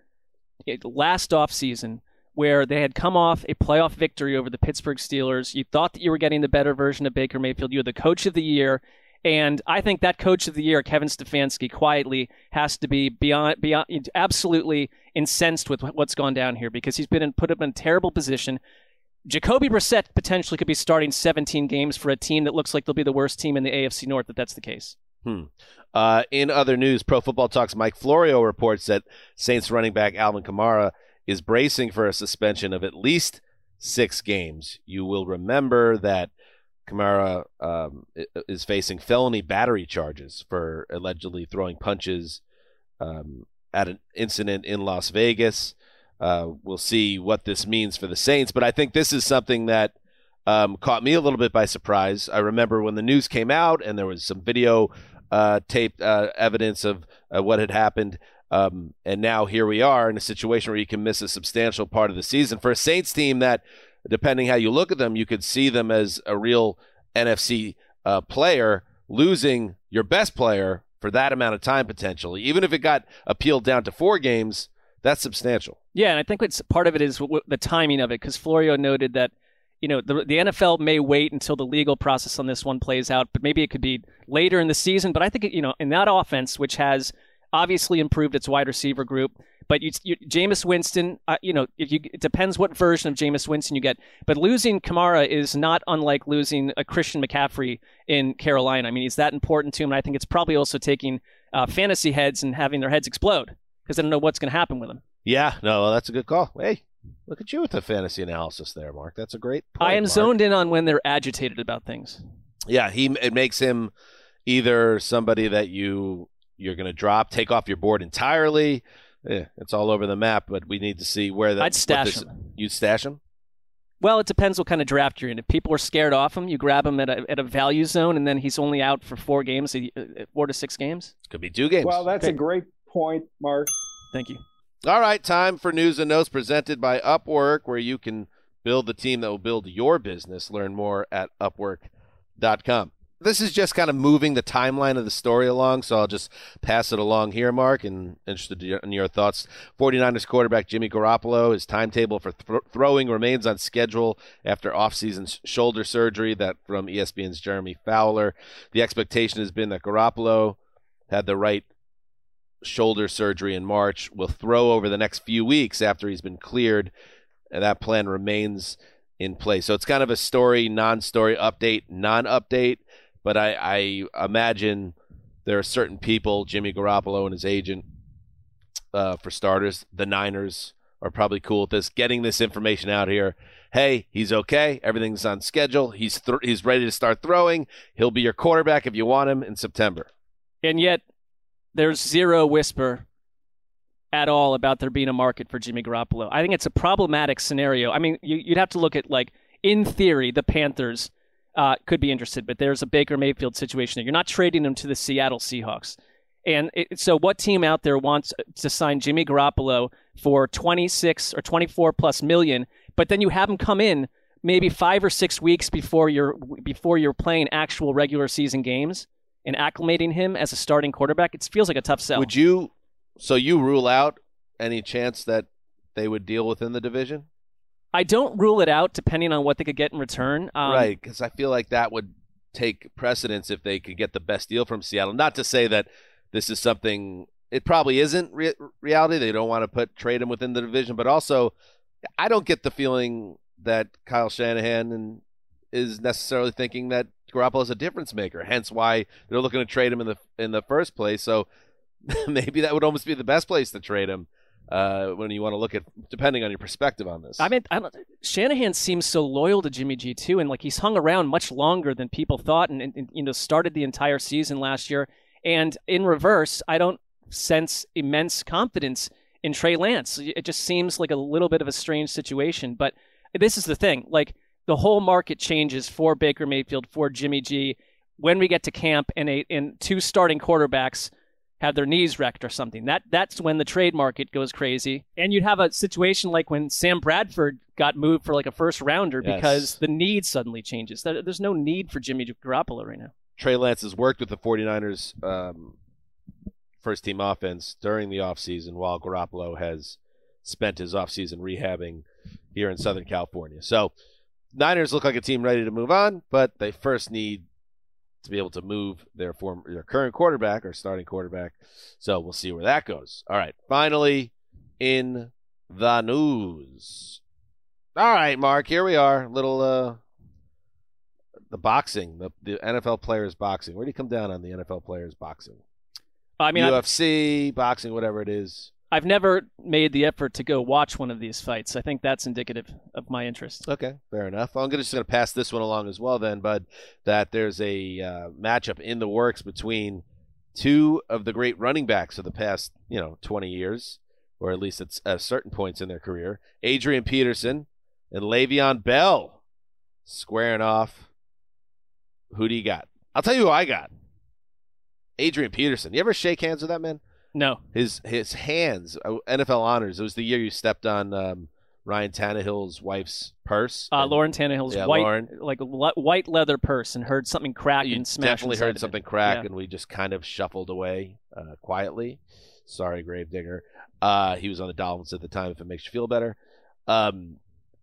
[0.85, 2.01] last off season,
[2.35, 6.03] where they had come off a playoff victory over the Pittsburgh Steelers, you thought that
[6.03, 7.73] you were getting the better version of Baker Mayfield.
[7.73, 8.81] You were the coach of the year.
[9.25, 13.61] And I think that coach of the year, Kevin Stefanski, quietly has to be beyond,
[13.61, 17.71] beyond, absolutely incensed with what's gone down here because he's been in, put up in
[17.71, 18.61] a terrible position.
[19.29, 22.95] Jacoby Brissett potentially could be starting 17 games for a team that looks like they'll
[22.95, 24.97] be the worst team in the AFC North if that's the case.
[25.23, 25.45] Hmm.
[25.93, 29.05] Uh, in other news, Pro Football Talks Mike Florio reports that
[29.37, 30.93] Saints running back Alvin Kamara
[31.27, 33.41] is bracing for a suspension of at least
[33.79, 34.81] six games.
[34.87, 36.31] You will remember that
[36.89, 38.07] Kamara um,
[38.49, 42.41] is facing felony battery charges for allegedly throwing punches
[43.01, 45.75] um, at an incident in Las Vegas.
[46.21, 49.67] Uh, we'll see what this means for the Saints, but I think this is something
[49.67, 49.95] that
[50.47, 52.29] um, caught me a little bit by surprise.
[52.29, 54.91] I remember when the news came out and there was some video
[55.31, 58.19] uh, taped uh, evidence of uh, what had happened.
[58.51, 61.87] Um, and now here we are in a situation where you can miss a substantial
[61.87, 63.63] part of the season for a Saints team that,
[64.09, 66.79] depending how you look at them, you could see them as a real
[67.15, 67.77] NFC
[68.07, 72.43] uh, player losing your best player for that amount of time potentially.
[72.43, 74.71] Even if it got appealed down to four games,
[75.03, 75.79] that's substantial.
[75.99, 78.37] Yeah, and I think it's part of it is w- the timing of it because
[78.37, 79.33] Florio noted that
[79.81, 83.11] you know the the NFL may wait until the legal process on this one plays
[83.11, 85.11] out, but maybe it could be later in the season.
[85.11, 87.13] But I think you know in that offense, which has
[87.53, 91.91] obviously improved its wide receiver group, but you, you Jameis Winston, uh, you know, if
[91.91, 93.97] you it depends what version of Jameis Winston you get.
[94.25, 98.87] But losing Kamara is not unlike losing a Christian McCaffrey in Carolina.
[98.87, 101.21] I mean, he's that important to him, and I think it's probably also taking
[101.53, 104.57] uh, fantasy heads and having their heads explode because they don't know what's going to
[104.57, 105.03] happen with him.
[105.25, 106.53] Yeah, no, that's a good call.
[106.59, 106.83] Hey,
[107.27, 109.15] look at you with the fantasy analysis there, Mark.
[109.17, 109.65] That's a great.
[109.75, 110.13] Point, I am Mark.
[110.13, 112.23] zoned in on when they're agitated about things.
[112.67, 113.91] Yeah, he it makes him
[114.47, 118.83] either somebody that you you're going to drop, take off your board entirely.
[119.29, 121.63] Yeah, it's all over the map, but we need to see where that.
[121.63, 122.53] I'd stash this- him.
[122.57, 123.21] You'd stash him.
[124.01, 125.41] Well, it depends what kind of draft you're in.
[125.41, 128.17] If people are scared off him, you grab him at a, at a value zone,
[128.17, 129.81] and then he's only out for four games, uh,
[130.33, 131.17] four to six games.
[131.31, 131.85] Could be two games.
[131.85, 132.33] Well, that's Okay.
[132.33, 133.67] a great point, Mark.
[134.13, 134.37] Thank you.
[134.87, 138.29] All right, time for news and notes presented by Upwork, where you can
[138.63, 140.53] build the team that will build your business.
[140.53, 142.93] Learn more at upwork.com.
[143.21, 146.31] This is just kind of moving the timeline of the story along, so I'll just
[146.63, 149.49] pass it along here, Mark, and interested in your thoughts.
[149.81, 155.83] 49ers quarterback Jimmy Garoppolo, his timetable for th- throwing remains on schedule after offseason shoulder
[155.83, 158.33] surgery that from ESPN's Jeremy Fowler.
[158.71, 160.55] The expectation has been that Garoppolo
[161.11, 161.65] had the right
[162.63, 166.91] shoulder surgery in March, will throw over the next few weeks after he's been cleared,
[167.51, 168.77] and that plan remains
[169.19, 169.67] in place.
[169.67, 172.79] So it's kind of a story, non-story update, non-update.
[173.25, 174.95] But I, I imagine
[175.45, 177.85] there are certain people, Jimmy Garoppolo and his agent,
[178.95, 183.37] uh, for starters, the Niners are probably cool with this, getting this information out here.
[183.73, 184.81] Hey, he's okay.
[184.83, 185.91] Everything's on schedule.
[185.91, 187.67] He's th- he's ready to start throwing.
[187.95, 190.09] He'll be your quarterback if you want him in September.
[190.63, 191.03] And yet,
[191.75, 193.07] there's zero whisper
[194.13, 196.29] at all about there being a market for Jimmy Garoppolo.
[196.33, 197.91] I think it's a problematic scenario.
[197.91, 201.11] I mean, you, you'd have to look at like in theory, the Panthers
[201.57, 203.99] uh, could be interested, but there's a Baker Mayfield situation.
[204.01, 204.05] there.
[204.05, 205.97] You're not trading him to the Seattle Seahawks.
[206.47, 211.43] And it, so, what team out there wants to sign Jimmy Garoppolo for 26 or
[211.43, 214.09] 24 plus million, but then you have him come in
[214.43, 219.09] maybe five or six weeks before you're before you're playing actual regular season games
[219.45, 221.35] and acclimating him as a starting quarterback?
[221.35, 222.19] It feels like a tough sell.
[222.19, 222.73] Would you?
[223.19, 224.21] So you rule out
[224.61, 225.47] any chance that
[225.95, 227.25] they would deal within the division?
[227.93, 230.51] I don't rule it out, depending on what they could get in return.
[230.55, 232.15] Um, right, because I feel like that would
[232.53, 235.15] take precedence if they could get the best deal from Seattle.
[235.15, 235.89] Not to say that
[236.33, 239.19] this is something it probably isn't re- reality.
[239.19, 241.55] They don't want to put trade him within the division, but also
[242.19, 245.23] I don't get the feeling that Kyle Shanahan
[245.73, 248.45] is necessarily thinking that Garoppolo's a difference maker.
[248.45, 251.23] Hence why they're looking to trade him in the in the first place.
[251.23, 251.47] So
[252.29, 254.27] maybe that would almost be the best place to trade him
[254.71, 257.41] uh, when you want to look at, depending on your perspective on this.
[257.41, 257.81] I mean, I
[258.23, 261.95] Shanahan seems so loyal to Jimmy G too, and like he's hung around much longer
[261.95, 265.09] than people thought, and, and, and you know started the entire season last year.
[265.45, 269.09] And in reverse, I don't sense immense confidence
[269.43, 270.19] in Trey Lance.
[270.19, 272.75] It just seems like a little bit of a strange situation.
[272.75, 272.95] But
[273.39, 274.35] this is the thing: like
[274.69, 277.77] the whole market changes for Baker Mayfield, for Jimmy G,
[278.19, 281.11] when we get to camp, and a and two starting quarterbacks
[281.61, 282.85] have their knees wrecked or something.
[282.85, 285.05] That that's when the trade market goes crazy.
[285.17, 288.81] And you'd have a situation like when Sam Bradford got moved for like a first
[288.81, 289.37] rounder Yes.
[289.37, 291.03] because the need suddenly changes.
[291.03, 293.13] There- There's no need for Jimmy Garoppolo right now.
[293.39, 295.75] Trey Lance has worked with the 49ers um,
[296.83, 299.97] first team offense during the offseason while Garoppolo has
[300.43, 302.03] spent his offseason rehabbing
[302.55, 303.63] here in Southern California.
[303.63, 303.93] So,
[304.55, 307.45] Niners look like a team ready to move on, but they first need
[308.25, 311.53] to be able to move their form their current quarterback or starting quarterback.
[311.99, 313.25] So, we'll see where that goes.
[313.29, 314.33] All right, finally
[314.81, 315.31] in
[315.71, 317.21] the news.
[317.97, 319.29] All right, Mark, here we are.
[319.29, 319.95] Little uh
[321.51, 323.75] the boxing, the, the NFL players boxing.
[323.75, 325.57] Where do you come down on the NFL players boxing?
[326.39, 328.73] I mean, UFC, boxing, whatever it is.
[328.91, 331.77] I've never made the effort to go watch one of these fights.
[331.77, 333.69] I think that's indicative of my interest.
[333.69, 334.57] Okay, fair enough.
[334.57, 336.65] I'm gonna just going to pass this one along as well, then, bud.
[337.05, 340.05] That there's a uh, matchup in the works between
[340.55, 343.99] two of the great running backs of the past, you know, 20 years,
[344.41, 346.41] or at least at, at certain points in their career.
[346.63, 347.67] Adrian Peterson
[348.11, 349.43] and Le'Veon Bell
[350.05, 351.11] squaring off.
[352.33, 352.89] Who do you got?
[353.15, 353.91] I'll tell you who I got.
[355.19, 355.93] Adrian Peterson.
[355.93, 357.01] You ever shake hands with that man?
[357.35, 357.61] No.
[357.75, 360.01] His his hands, uh, NFL honors.
[360.01, 361.49] It was the year you stepped on um,
[361.85, 363.89] Ryan Tannehill's wife's purse.
[363.93, 365.29] Uh, And Lauren Tannehill's Yeah, white, Lauren.
[365.41, 368.27] like le- white leather purse, and heard something crack you and smash.
[368.41, 369.47] definitely heard something crack, Yeah.
[369.47, 372.19] and we just kind of shuffled away uh, quietly.
[372.67, 373.63] Sorry, Gravedigger.
[374.03, 375.51] Uh, he was on the Dolphins at the time.
[375.51, 376.37] If it makes you feel better,
[376.87, 377.37] um,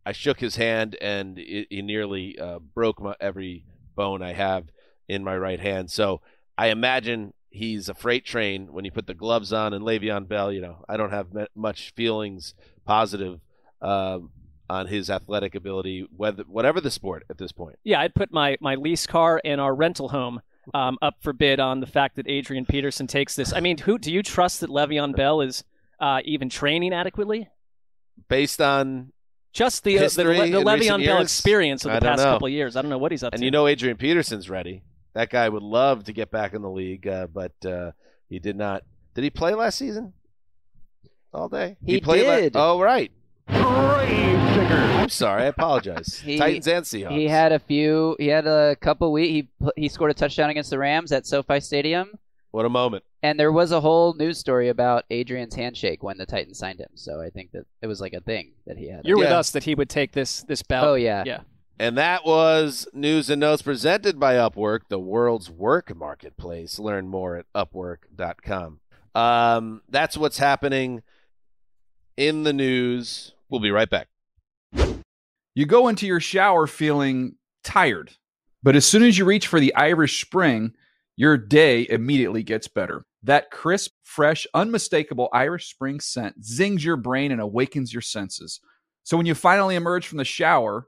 [0.05, 4.65] I shook his hand, and it, he nearly uh, broke my every bone I have
[5.07, 5.89] in my right hand.
[5.91, 6.21] So
[6.57, 9.73] I imagine he's a freight train when you put the gloves on.
[9.73, 12.53] And Le'Veon Bell, you know, I don't have much feelings
[12.85, 13.39] positive
[13.81, 14.31] um,
[14.69, 17.77] on his athletic ability, whether whatever the sport at this point.
[17.83, 20.41] Yeah, I'd put my, my lease car and our rental home
[20.73, 23.53] um, up for bid on the fact that Adrian Peterson takes this.
[23.53, 25.63] I mean, who do you trust that Le'Veon Bell is
[25.99, 27.47] uh, even training adequately?
[28.27, 29.11] Based on
[29.53, 32.33] Just the uh, the, the, Le'Veon Bell experience of the past know.
[32.33, 32.75] couple of years.
[32.75, 33.43] I don't know what he's up And to.
[33.43, 34.83] And you know Adrian Peterson's ready.
[35.15, 37.91] That guy would love to get back in the league, uh, but uh,
[38.29, 38.83] he did not.
[39.15, 40.13] Did he play last season?
[41.33, 41.77] All day.
[41.83, 43.11] He played la- oh right.
[43.47, 45.43] I'm sorry.
[45.43, 46.19] I apologize.
[46.25, 47.11] He- Titans and Seahawks.
[47.17, 48.15] He had a few.
[48.19, 49.47] He had a couple weeks.
[49.59, 52.17] He he scored a touchdown against the Rams at SoFi Stadium,
[52.51, 53.03] what a moment.
[53.21, 56.89] and there was a whole news story about Adrian's handshake when the Titans signed him.
[56.95, 59.01] So I think that it was like a thing that he had.
[59.05, 60.87] You're with us that he would take this this bout.
[60.87, 61.23] Oh yeah.
[61.25, 61.41] yeah.
[61.77, 66.79] And that was news and notes presented by Upwork, the world's work marketplace.
[66.79, 68.79] Learn more at upwork.com.
[69.13, 71.03] Um, that's what's happening
[72.15, 73.33] in the news.
[73.49, 74.07] We'll be right back.
[75.53, 78.11] You go into your shower feeling tired,
[78.63, 80.73] but as soon as you reach for the Irish Spring,
[81.17, 83.05] your day immediately gets better.
[83.23, 88.59] That crisp, fresh, unmistakable Irish Spring scent zings your brain and awakens your senses.
[89.03, 90.87] So when you finally emerge from the shower,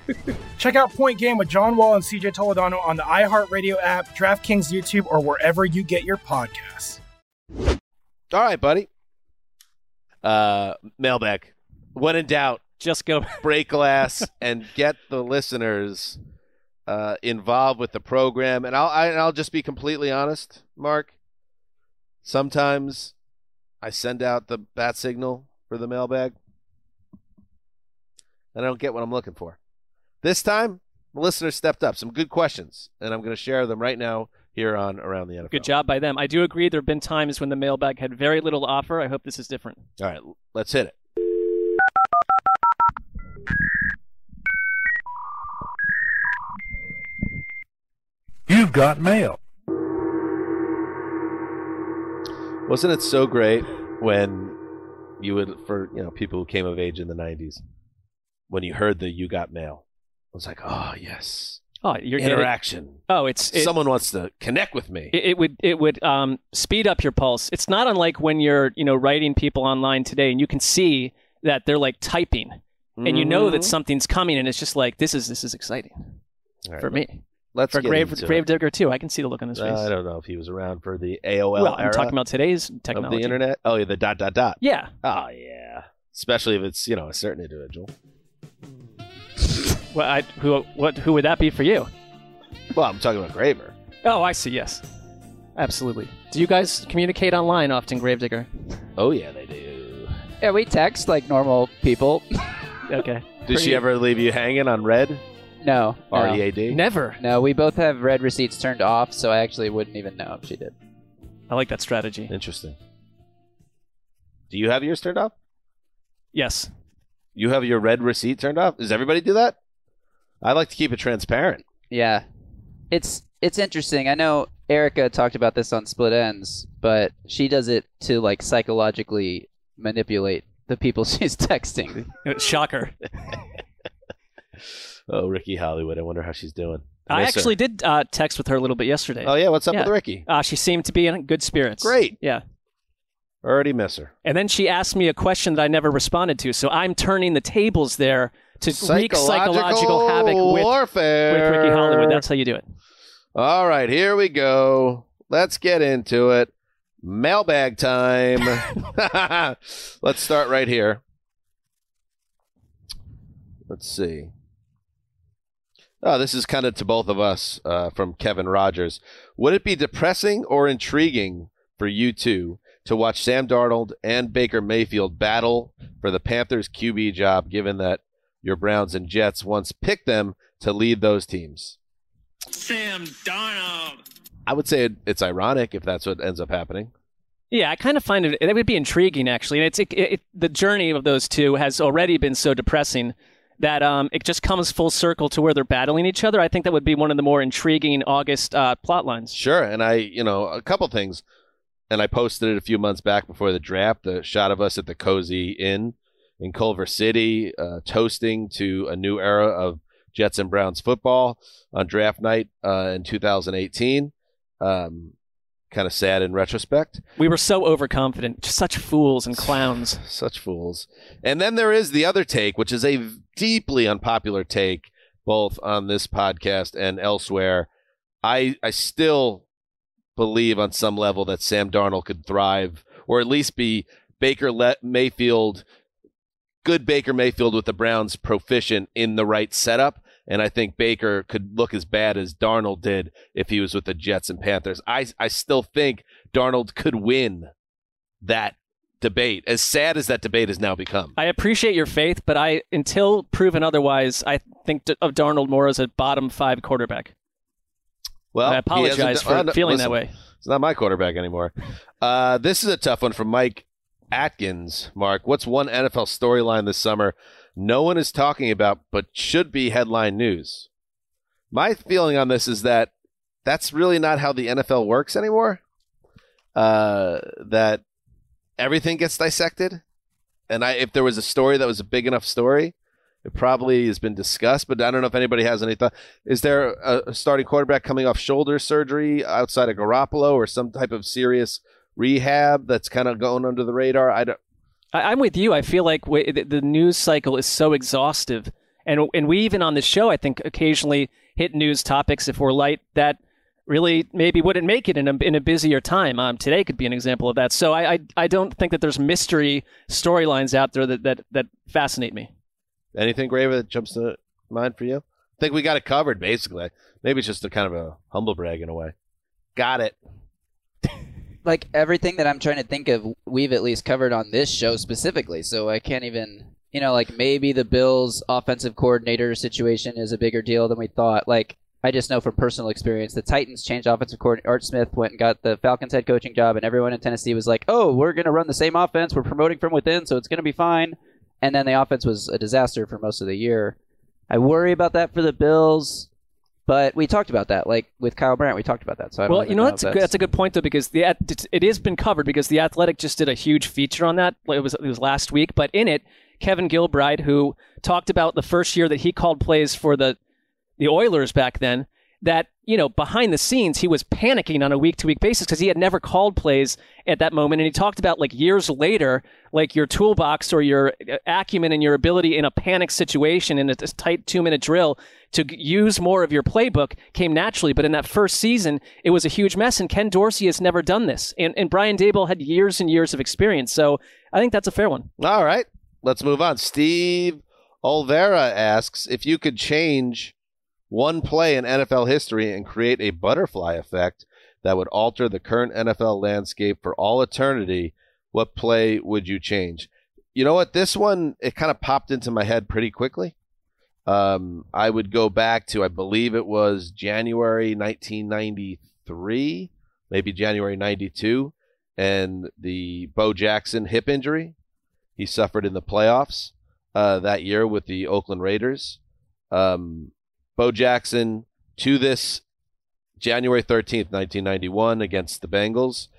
[0.61, 4.71] Check out Point Game with John Wall and CJ Toledano on the iHeartRadio app, DraftKings
[4.71, 6.99] YouTube, or wherever you get your podcasts.
[7.57, 7.79] All
[8.31, 8.87] right, buddy.
[10.23, 11.51] Uh, mailbag.
[11.93, 16.19] When in doubt, just go break glass and get the listeners
[16.85, 18.63] uh, involved with the program.
[18.63, 21.15] And I'll I, and I'll just be completely honest, Mark.
[22.21, 23.15] Sometimes
[23.81, 26.33] I send out the bat signal for the mailbag,
[28.53, 29.57] and I don't get what I'm looking for.
[30.23, 30.81] This time,
[31.15, 31.95] the listeners stepped up.
[31.95, 35.35] Some good questions, and I'm going to share them right now here on Around the
[35.35, 35.49] NFL.
[35.49, 36.15] Good job by them.
[36.17, 39.01] I do agree there have been times when the mailbag had very little to offer.
[39.01, 39.79] I hope this is different.
[39.99, 40.19] All right,
[40.53, 40.95] let's hit it.
[48.47, 49.39] You've got mail.
[52.69, 53.63] Wasn't it so great
[54.01, 54.55] when
[55.19, 57.55] you would, for you know, people who came of age in the '90s,
[58.49, 59.85] when you heard the "You Got Mail"?
[60.33, 62.99] I was like, oh yes, Oh, you're interaction.
[63.09, 65.09] Oh, it's it, Someone wants to connect with me.
[65.13, 67.49] It, it would it would um, speed up your pulse.
[67.51, 71.13] It's not unlike when you're you know writing people online today, and you can see
[71.41, 72.61] that they're like typing,
[72.97, 73.65] and you know that Mhm.
[73.65, 76.19] something's coming, and it's just like this is this is exciting
[76.69, 77.23] right, for me.
[77.55, 78.23] Let's for Grave it.
[78.25, 78.91] Gravedigger too.
[78.91, 79.67] I can see the look on his face.
[79.75, 82.27] Uh, I don't know if he was around for the AOL well, I'm talking about
[82.27, 83.17] today's of technology.
[83.17, 83.59] the internet.
[83.65, 84.57] Oh, yeah, the dot dot dot.
[84.61, 84.89] Yeah.
[85.03, 85.85] Oh yeah.
[86.13, 87.89] Especially if it's you know a certain individual.
[89.93, 91.87] Well, I, who what who would that be for you?
[92.75, 93.73] Well, I'm talking about Graver.
[94.05, 94.51] Oh, I see.
[94.51, 94.81] Yes,
[95.57, 96.07] absolutely.
[96.31, 98.47] Do you guys communicate online often, Gravedigger?
[98.97, 100.07] Oh yeah, they do.
[100.41, 102.23] Yeah, we text like normal people.
[102.91, 103.21] okay.
[103.47, 105.09] Did she ever leave you hanging on read?
[105.63, 105.95] No.
[106.11, 106.17] no.
[106.17, 106.73] R E A D.
[106.73, 107.15] Never.
[107.21, 110.47] No, we both have read receipts turned off, so I actually wouldn't even know if
[110.47, 110.73] she did.
[111.49, 112.27] I like that strategy.
[112.31, 112.75] Interesting.
[114.49, 115.33] Do you have yours turned off?
[116.33, 116.69] Yes.
[117.33, 118.77] You have your read receipt turned off?
[118.77, 119.57] Does everybody do that?
[120.43, 121.65] I like to keep it transparent.
[121.89, 122.23] Yeah.
[122.89, 124.07] It's it's interesting.
[124.07, 128.41] I know Erica talked about this on Split Ends, but she does it to like
[128.41, 132.07] psychologically manipulate the people she's texting.
[132.39, 132.91] Shocker.
[135.09, 135.97] Oh, Ricky Hollywood.
[135.97, 136.81] I wonder how she's doing.
[137.09, 137.39] I Miss her.
[137.39, 139.25] actually did uh, text with her a little bit yesterday.
[139.25, 140.23] Oh yeah, what's up with Ricky?
[140.27, 141.83] Uh, she seemed to be in good spirits.
[141.83, 142.17] Great.
[142.21, 142.41] Yeah.
[143.43, 144.13] Already miss her.
[144.23, 146.53] And then she asked me a question that I never responded to.
[146.53, 148.31] So I'm turning the tables there
[148.61, 151.33] to wreak psychological havoc with, warfare.
[151.33, 152.11] with Ricky Hollywood.
[152.11, 152.65] That's how you do it.
[153.35, 155.05] All right, here we go.
[155.29, 156.53] Let's get into it.
[157.01, 158.41] Mailbag time.
[160.01, 161.01] Let's start right here.
[163.67, 164.29] Let's see.
[166.03, 168.99] Oh, this is kind of to both of us uh, from Kevin Rogers.
[169.37, 174.61] Would it be depressing or intriguing for you two to watch Sam Darnold and Baker
[174.61, 178.01] Mayfield battle for the Panthers QB job, given that
[178.41, 181.77] your Browns and Jets once picked them to lead those teams?
[182.49, 184.07] Sam Darnold.
[184.47, 186.91] I would say it, it's ironic if that's what ends up happening.
[187.51, 188.37] Yeah, I kind of find it.
[188.39, 189.59] It would be intriguing, actually.
[189.59, 193.13] And it's it, it, the journey of those two has already been so depressing
[193.59, 196.39] that um, it just comes full circle to where they're battling each other.
[196.39, 199.33] I think that would be one of the more intriguing August uh, plot lines.
[199.33, 201.23] Sure, and I, you know, a couple things,
[201.89, 204.03] and I posted it a few months back before the draft.
[204.03, 205.93] The shot of us at the Cozy Inn
[206.41, 209.79] in Culver City, uh, toasting to a new era of
[210.11, 211.37] Jets and Browns football
[211.71, 214.11] on draft night uh, in 2018.
[214.59, 215.13] Um,
[215.71, 216.99] kind of sad in retrospect.
[217.17, 219.99] We were so overconfident, just such fools and clowns.
[220.05, 220.87] Such fools.
[221.23, 224.91] And then there is the other take, which is a deeply unpopular take,
[225.25, 227.69] both on this podcast and elsewhere.
[228.21, 229.45] I I still
[230.17, 233.85] believe on some level that Sam Darnold could thrive, or at least be
[234.19, 234.51] Baker
[234.83, 235.63] Mayfield,
[236.63, 240.03] good Baker Mayfield with the Browns proficient in the right setup.
[240.27, 243.85] And I think Baker could look as bad as Darnold did if he was with
[243.85, 244.79] the Jets and Panthers.
[244.85, 246.03] I I still think
[246.33, 247.49] Darnold could win
[248.21, 248.55] that
[249.01, 251.13] debate, as sad as that debate has now become.
[251.17, 255.79] I appreciate your faith, but I, until proven otherwise, I think of Darnold more as
[255.79, 257.15] a bottom five quarterback.
[258.31, 260.11] Well, I apologize for feeling that way.
[260.37, 261.53] It's not my quarterback anymore.
[262.01, 263.65] Uh, this is a tough one from Mike
[264.11, 264.91] Atkins.
[264.93, 267.15] Mark, what's one NFL storyline this summer
[267.55, 270.69] no one is talking about, but should be headline news?
[271.51, 272.93] My feeling on this is that
[273.43, 275.61] that's really not how the NFL works anymore.
[276.55, 277.81] Uh, that
[278.57, 279.81] everything gets dissected,
[280.49, 282.73] and I if there was a story that was a big enough story,
[283.23, 284.67] it probably has been discussed.
[284.67, 285.93] But I don't know if anybody has any thought.
[286.25, 290.71] Is there a, a starting quarterback coming off shoulder surgery outside of Garoppolo or some
[290.71, 291.61] type of serious
[292.01, 294.09] rehab that's kind of going under the radar?
[294.09, 294.39] I don't.
[294.91, 295.53] I, I'm with you.
[295.53, 298.51] I feel like w- the, the news cycle is so exhaustive,
[298.85, 302.51] and and we even on the show, I think, occasionally hit news topics if we're
[302.51, 303.17] light that
[303.67, 306.19] really maybe wouldn't make it in a in a busier time.
[306.19, 307.51] Um, today could be an example of that.
[307.51, 311.45] So I I, I don't think that there's mystery storylines out there that, that that
[311.67, 312.31] fascinate me.
[312.97, 314.17] Anything, Graver, that jumps to
[314.49, 314.97] mind for you?
[314.97, 316.69] I think we got it covered, basically.
[317.03, 318.91] Maybe it's just a kind of a humble brag in a way.
[319.55, 319.95] Got it.
[321.43, 324.77] Like everything that I'm trying to think of, we've at least covered on this show
[324.77, 325.43] specifically.
[325.43, 330.17] So I can't even, you know, like maybe the Bills' offensive coordinator situation is a
[330.17, 331.27] bigger deal than we thought.
[331.27, 334.49] Like I just know from personal experience, the Titans changed offensive coordinator.
[334.49, 337.47] Art Smith went and got the Falcons head coaching job, and everyone in Tennessee was
[337.47, 339.15] like, "Oh, we're going to run the same offense.
[339.15, 340.95] We're promoting from within, so it's going to be fine."
[341.41, 343.77] And then the offense was a disaster for most of the year.
[344.29, 346.07] I worry about that for the Bills.
[346.67, 349.13] But we talked about that, like with Kyle Brandt, we talked about that.
[349.13, 350.53] So I don't well, you know, know that's if a, good, that's a good point
[350.53, 353.67] though because the it, it has been covered because the Athletic just did a huge
[353.67, 354.35] feature on that.
[354.47, 356.03] It was it was last week, but in it,
[356.39, 360.17] Kevin Gilbride, who talked about the first year that he called plays for the
[360.77, 361.87] the Oilers back then,
[362.21, 365.45] that you know behind the scenes he was panicking on a week to week basis
[365.45, 367.61] because he had never called plays at that moment.
[367.61, 371.81] And he talked about like years later like your toolbox or your uh, acumen and
[371.81, 374.99] your ability in a panic situation in a tight two minute drill
[375.31, 377.73] to use more of your playbook came naturally.
[377.73, 380.81] But in that first season it was a huge mess and ken dorsey has never
[380.81, 381.33] done this.
[381.37, 383.71] And, and brian Daboll had years and years of experience.
[383.71, 383.99] So
[384.31, 385.09] i think that's a fair one.
[385.23, 385.65] All right,
[386.03, 386.57] let's move on.
[386.57, 387.41] Steve
[387.83, 390.35] Olvera asks if you could change
[390.91, 394.25] one play in NFL history and create a butterfly effect
[394.61, 397.93] that would alter the current NFL landscape for all eternity,
[398.31, 399.89] what play would you change?
[400.33, 400.73] You know what?
[400.73, 403.35] This one, it kind of popped into my head pretty quickly.
[404.05, 409.71] Um, I would go back to, I believe it was January 1993,
[410.09, 411.53] maybe January 92,
[411.97, 414.55] and the Bo Jackson hip injury
[415.15, 416.51] he suffered in the playoffs
[416.93, 418.99] uh, that year with the Oakland Raiders.
[419.51, 420.11] Um,
[420.61, 421.45] Bo Jackson
[421.77, 422.41] to this
[423.17, 426.09] January 13th, 1991, against the Bengals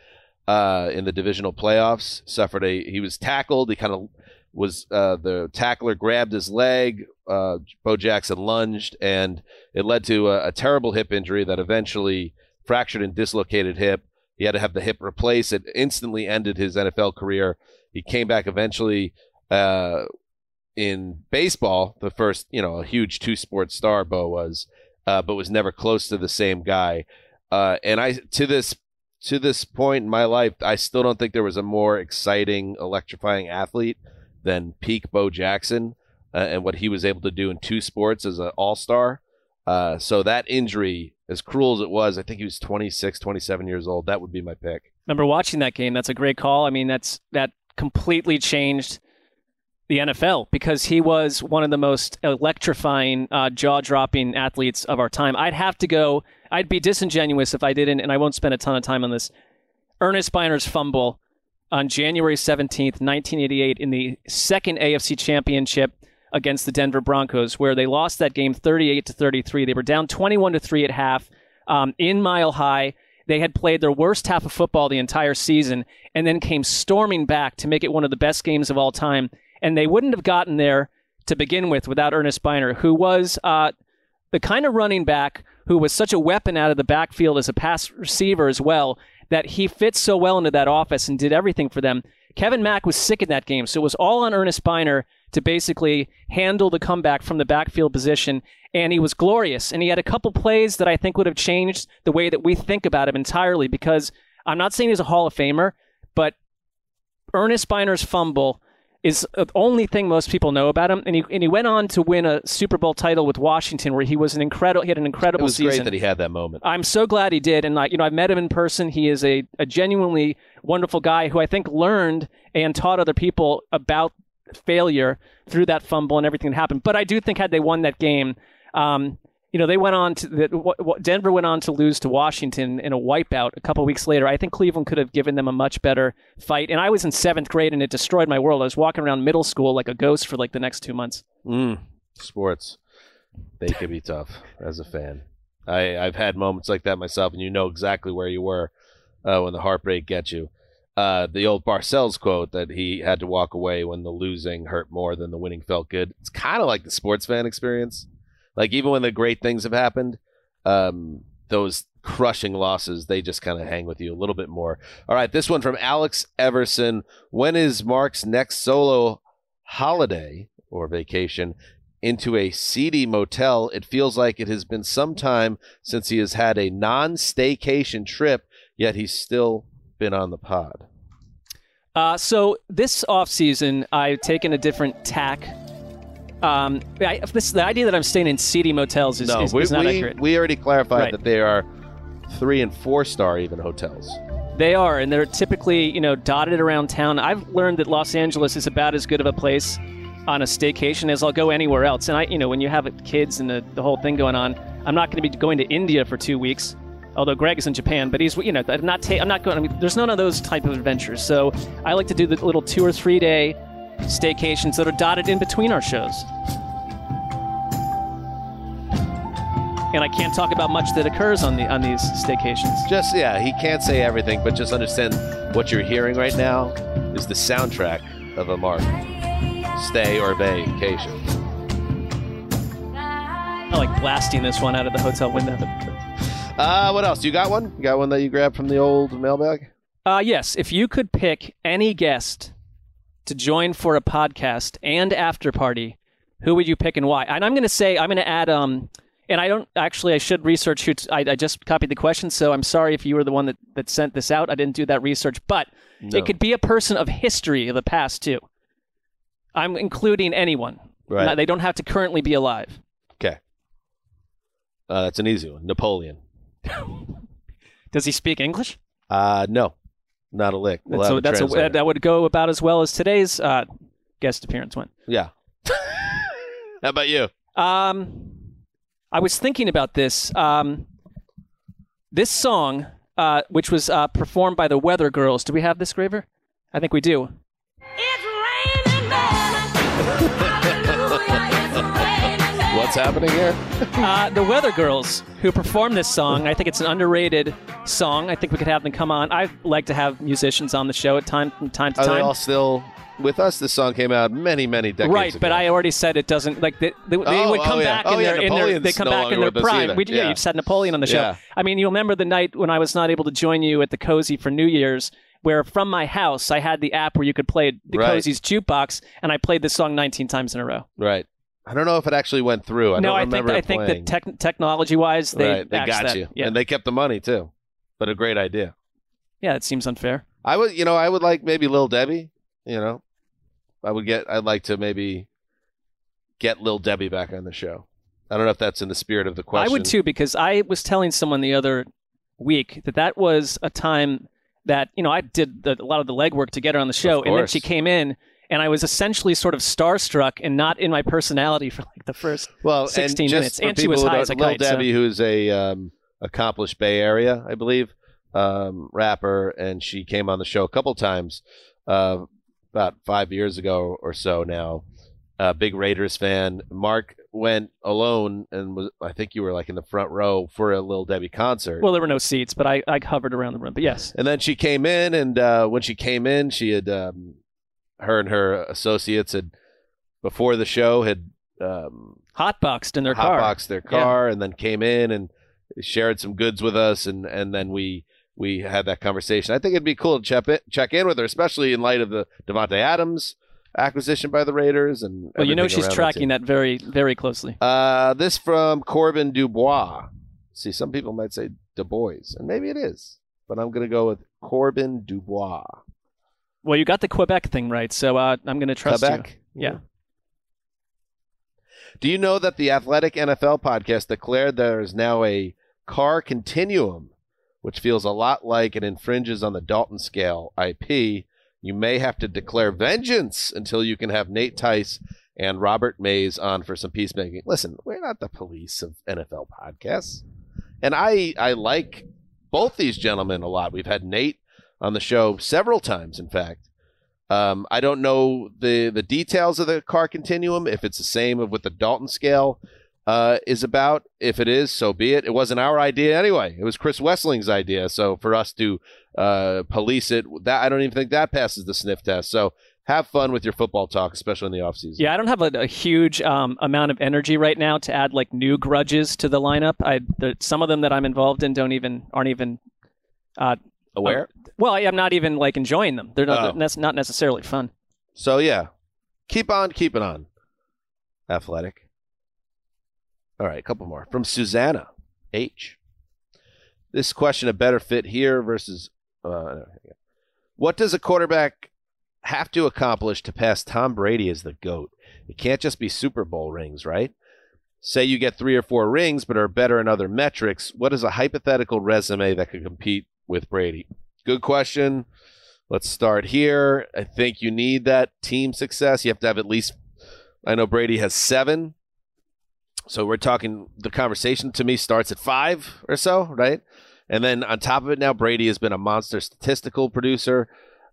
[0.49, 2.83] uh, in the divisional playoffs, suffered a.
[2.83, 3.71] He was tackled.
[3.71, 4.09] He kind of
[4.53, 7.05] was uh, the tackler grabbed his leg.
[7.25, 12.35] Uh, Bo Jackson lunged, and it led to a, a terrible hip injury that eventually
[12.67, 14.05] fractured and dislocated hip.
[14.35, 15.53] He had to have the hip replaced.
[15.53, 17.59] It instantly ended his NFL career.
[17.93, 19.15] He came back eventually
[19.53, 20.07] uh,
[20.77, 21.97] in baseball.
[22.01, 24.67] The first, you know, a huge two sport star Bo was,
[25.07, 27.05] uh, but was never close to the same guy.
[27.51, 28.75] Uh, and I to this
[29.23, 32.77] to this point in my life, I still don't think there was a more exciting,
[32.81, 33.99] electrifying athlete
[34.43, 35.95] than peak Bo Jackson
[36.35, 39.21] uh, and what he was able to do in two sports as an all star.
[39.65, 43.69] Uh, so that injury, as cruel as it was, I think he was 26, 27
[43.69, 44.07] years old.
[44.07, 44.93] That would be my pick.
[45.07, 45.95] remember watching that game.
[45.95, 46.67] That's a great call.
[46.67, 48.99] I mean, that's that completely changed
[49.93, 55.11] the NFL because he was one of the most electrifying, uh, jaw-dropping athletes of our
[55.11, 55.37] time.
[55.37, 56.25] I'd have to go.
[56.51, 59.11] I'd be disingenuous if I didn't, and I won't spend a ton of time on
[59.11, 59.31] this.
[60.01, 61.21] Earnest Byner's fumble
[61.71, 65.93] on January 17th, 1988, in the second AFC Championship
[66.33, 69.67] against the Denver Broncos, where they lost that game 38 to 33.
[69.67, 71.29] They were down 21 to three at half
[71.69, 72.95] um, in Mile High.
[73.27, 75.85] They had played their worst half of football the entire season,
[76.15, 78.91] and then came storming back to make it one of the best games of all
[78.91, 79.29] time.
[79.63, 80.91] And they wouldn't have gotten there
[81.27, 83.73] to begin with without Earnest Byner, who was uh,
[84.33, 87.49] the kind of running back who was such a weapon out of the backfield as
[87.49, 88.99] a pass receiver as well
[89.31, 92.03] that he fits so well into that office and did everything for them.
[92.35, 95.41] Kevin Mack was sick in that game, so it was all on Earnest Byner to
[95.41, 98.43] basically handle the comeback from the backfield position,
[98.75, 99.73] and he was glorious.
[99.73, 102.43] And he had a couple plays that I think would have changed the way that
[102.45, 103.69] we think about him entirely.
[103.69, 104.13] Because
[104.47, 105.73] I'm not saying he's a Hall of Famer,
[106.15, 106.35] but
[107.35, 108.62] Earnest Byner's fumble
[109.03, 111.03] is the only thing most people know about him.
[111.07, 114.05] And he and he went on to win a Super Bowl title with Washington, where
[114.05, 114.83] he was an incredible.
[114.83, 115.71] He had an It incredible was season.
[115.79, 116.63] great that he had that moment.
[116.65, 118.89] I'm so glad he did, and like you know, I've met him in person.
[118.89, 123.65] He is a, a genuinely wonderful guy who I think learned and taught other people
[123.73, 124.13] about
[124.67, 126.83] failure through that fumble and everything that happened.
[126.83, 128.37] But I do think had they won that game,
[128.75, 129.19] um,
[129.53, 132.95] you know, they went on to the, Denver went on to lose to Washington in
[132.95, 134.27] a wipeout a couple weeks later.
[134.27, 136.71] I think Cleveland could have given them a much better fight.
[136.71, 138.63] And I was in seventh grade, and it destroyed my world.
[138.63, 141.23] I was walking around middle school like a ghost for like the next two months.
[141.45, 141.81] Mm,
[142.15, 142.79] sports.
[143.59, 145.23] They can be tough as a fan.
[145.67, 148.71] I, I've had moments like that myself, and you know exactly where you were
[149.23, 150.49] uh, when the heartbreak gets you.
[150.97, 154.91] Uh, the old Parcells quote that he had to walk away when the losing hurt
[154.91, 156.15] more than the winning felt good.
[156.21, 158.07] It's kind of like the sports fan experience.
[158.57, 160.19] Like even when the great things have happened,
[160.65, 164.79] um, those crushing losses they just kind of hang with you a little bit more.
[165.09, 167.03] All right, this one from Alex Everson.
[167.31, 169.21] When is Mark's next solo
[169.65, 171.55] holiday or vacation?
[172.01, 173.69] Into a seedy motel.
[173.69, 178.05] It feels like it has been some time since he has had a non staycation
[178.05, 178.45] trip,
[178.77, 179.67] yet he's still
[180.01, 180.89] been on the pod.
[181.95, 185.47] Uh, so this off season, I've taken a different tack.
[186.43, 189.63] Um, I, this, the idea that I'm staying in seedy motels is, no, is, we,
[189.63, 190.21] is not we, accurate.
[190.21, 191.13] we already clarified Right.
[191.13, 191.65] that they are
[192.39, 194.11] three and four star even hotels.
[194.59, 197.19] They are, and they're typically, you know, dotted around town.
[197.19, 199.79] I've learned that Los Angeles is about as good of a place
[200.27, 202.09] on a staycation as I'll go anywhere else.
[202.09, 204.55] And I, you know, when you have kids and the, the whole thing going on,
[204.85, 206.77] I'm not going to be going to India for two weeks.
[207.17, 209.03] Although Greg is in Japan, but he's, you know, I'm not.
[209.03, 209.59] Ta- I'm not going.
[209.59, 211.23] I mean, there's none of those type of adventures.
[211.23, 211.53] So
[211.85, 213.55] I like to do the little two or three day
[214.05, 216.25] staycations that are dotted in between our shows.
[219.95, 222.89] And I can't talk about much that occurs on the on these staycations.
[222.89, 225.15] Just yeah, he can't say everything, but just understand
[225.55, 226.71] what you're hearing right now
[227.15, 228.01] is the soundtrack
[228.39, 228.81] of a Mark
[229.83, 231.13] stay or vacation.
[232.95, 235.57] I like blasting this one out of the hotel window.
[236.59, 237.25] Uh, what else?
[237.25, 237.73] You got one?
[237.77, 239.69] You got one that you grabbed from the old mailbag?
[240.05, 242.53] Uh, yes, if you could pick any guest
[243.27, 245.99] to join for a podcast and after party,
[246.43, 247.25] who would you pick and why?
[247.25, 248.89] And I'm going to say I'm going to add um,
[249.29, 252.53] and I don't actually I should research who I, I just copied the question, so
[252.53, 254.51] I'm sorry if you were the one that that sent this out.
[254.51, 255.69] I didn't do that research, but
[256.01, 256.19] No.
[256.19, 258.41] it could be a person of history of the past too.
[259.55, 260.81] I'm including anyone.
[261.09, 261.25] Right.
[261.27, 262.81] Not- they don't have to currently be alive.
[263.15, 263.39] Okay.
[264.89, 265.65] Uh, that's an easy one.
[265.67, 266.19] Napoleon.
[267.93, 268.79] Does he speak English?
[269.11, 269.75] Uh, no,
[270.33, 270.81] not a lick.
[270.85, 273.65] We'll That's a- a that's a, that would go about as well as today's uh,
[274.21, 274.91] guest appearance went.
[275.07, 275.29] yeah.
[276.83, 277.29] How about you?
[277.55, 278.31] Um,
[279.13, 280.35] I was thinking about this.
[280.35, 280.87] Um,
[282.11, 285.45] this song, uh, which was uh, performed by the Weather Girls.
[285.45, 286.27] Do we have this, Graver?
[286.73, 287.29] I think we do.
[292.93, 293.57] What's happening here?
[294.05, 297.55] uh, the Weather Girls, who performed this song, I think it's an underrated
[297.87, 298.29] song.
[298.29, 299.33] I think we could have them come on.
[299.33, 302.15] I like to have musicians on the show at time from time to Are time.
[302.17, 302.85] they all still
[303.19, 303.59] with us?
[303.59, 305.39] This song came out many, many decades right, ago.
[305.41, 308.03] but I already said it doesn't like they, they, they Oh, would come oh, yeah.
[308.03, 309.97] back Oh, in yeah, their in their they come no back in their prime.
[309.97, 310.15] We, yeah.
[310.15, 310.29] Yeah.
[310.29, 311.17] you've said Napoleon on the show.
[311.23, 311.37] Yeah.
[311.57, 313.89] I mean, you remember the night when I was not able to join you at
[313.89, 317.33] the Cozy for New Year's, where from my house I had the app where you
[317.33, 318.09] could play the Right.
[318.09, 320.89] Cozy's jukebox, and I played this song 19 times in a row.
[320.99, 321.25] Right.
[321.65, 322.95] I don't know if it actually went through.
[322.95, 326.05] I no, don't I think I think that tech, technology wise, they right, they got
[326.05, 326.17] that.
[326.17, 327.51] you, Yeah, and they kept the money too.
[327.99, 328.75] But a great idea.
[329.41, 330.25] yeah, it seems unfair.
[330.45, 332.31] I would, you know, I would like maybe Lil Debbie.
[332.65, 333.03] You know,
[333.85, 334.29] I would get.
[334.29, 335.29] I'd like to maybe
[336.41, 337.87] get Lil Debbie back on the show.
[338.29, 339.71] I don't know if that's in the spirit of the question.
[339.71, 341.87] I would too because I was telling someone the other
[342.39, 344.27] week that that was a time
[344.65, 346.87] that you know I did the, a lot of the legwork to get her on
[346.87, 348.17] the show, and then she came in,
[348.53, 352.13] and I was essentially sort of starstruck and not in my personality for like the
[352.13, 354.61] first well, sixteen and minutes, and she was high as a Lil kite.
[354.63, 355.91] so- Debbie, who's a um,
[356.21, 357.95] accomplished Bay Area, I believe,
[358.35, 361.43] um, rapper, and she came on the show a couple times,
[361.89, 362.19] uh,
[362.75, 364.85] about five years ago or so now.
[365.39, 366.61] Uh, big Raiders fan.
[366.71, 370.73] Mark went alone, and was I think you were like in the front row for
[370.73, 371.83] a Lil Debbie concert.
[371.83, 373.73] Well, there were no seats, but I, I hovered around the room.
[373.73, 376.89] But yes, And then she came in, and uh, when she came in, she had
[376.89, 377.35] um,
[378.03, 379.51] her and her associates had
[380.23, 381.31] before the show had
[381.61, 383.41] um, hotboxed in their car.
[383.41, 385.31] hotboxed their car, and then came in and
[385.81, 388.05] shared some goods with us, and and then we
[388.37, 389.55] we had that conversation.
[389.55, 392.01] I think it'd be cool to check in, check in with her, especially in light
[392.01, 393.37] of the Davante Adams
[393.77, 396.29] acquisition by the Raiders, and Well, you know she's tracking team.
[396.29, 397.57] that very very closely.
[397.61, 400.09] Uh, this from Corbin Dubois.
[400.53, 403.91] See, some people might say Du Bois, and maybe it is, but I'm going to
[403.91, 405.65] go with Corbin Dubois.
[406.63, 409.39] Well, you got the Quebec thing right, so uh, I'm going to trust Quebec?
[409.55, 409.63] you.
[409.63, 409.79] Yeah.
[412.01, 415.55] Do you know that the Athletic NFL podcast declared there is now a
[415.87, 417.11] car continuum,
[417.61, 421.27] which feels a lot like it infringes on the Dalton scale IP?
[421.61, 424.99] You may have to declare vengeance until you can have Nate Tice
[425.37, 427.43] and Robert Mays on for some peacemaking.
[427.47, 430.23] Listen, we're not the police of NFL podcasts.
[430.83, 432.07] And I I like
[432.51, 433.73] both these gentlemen a lot.
[433.73, 434.41] We've had Nate
[434.83, 436.69] on the show several times, in fact.
[437.31, 441.41] Um, I don't know the the details of the car continuum, if it's the same
[441.41, 442.61] of with the Dalton scale,
[443.07, 444.03] uh, is about.
[444.21, 445.25] If it is, so be it.
[445.25, 446.55] It wasn't our idea anyway.
[446.59, 447.89] It was Chris Wesseling's idea.
[447.89, 448.81] So for us to
[449.17, 452.31] uh, police it, that I don't even think that passes the sniff test.
[452.31, 452.53] So
[452.85, 454.97] have fun with your football talk, especially in the offseason.
[454.99, 458.13] Yeah, I don't have a, a huge um, amount of energy right now to add
[458.13, 459.77] like new grudges to the lineup.
[459.83, 460.01] I
[460.41, 462.59] some of them that I'm involved in don't even aren't even
[463.39, 463.57] uh,
[463.95, 464.29] aware.
[464.59, 466.13] well, I, am not even like enjoying them.
[466.15, 466.59] They're not Oh.
[466.59, 467.71] that's not necessarily fun.
[468.15, 468.69] So yeah,
[469.29, 470.27] keep on keeping on.
[471.29, 471.89] Athletic.
[473.41, 474.89] All right, a couple more from Susanna
[475.33, 475.79] H.
[476.93, 478.91] This question a better fit here versus
[479.25, 479.61] uh,
[480.57, 481.71] what does a quarterback
[482.23, 484.91] have to accomplish to pass Tom Brady as the goat?
[485.27, 487.13] It can't just be Super Bowl rings, right?
[487.81, 490.73] Say you get three or four rings, but are better in other metrics.
[490.77, 493.87] What is a hypothetical resume that could compete with Brady?
[494.25, 495.07] Good question.
[495.69, 496.87] Let's start here.
[496.95, 499.05] I think you need that team success.
[499.05, 499.73] You have to have at least,
[500.47, 501.75] I know Brady has seven.
[502.89, 506.61] So we're talking, the conversation to me starts at five or so, right?
[507.09, 510.49] And then on top of it, now Brady has been a monster statistical producer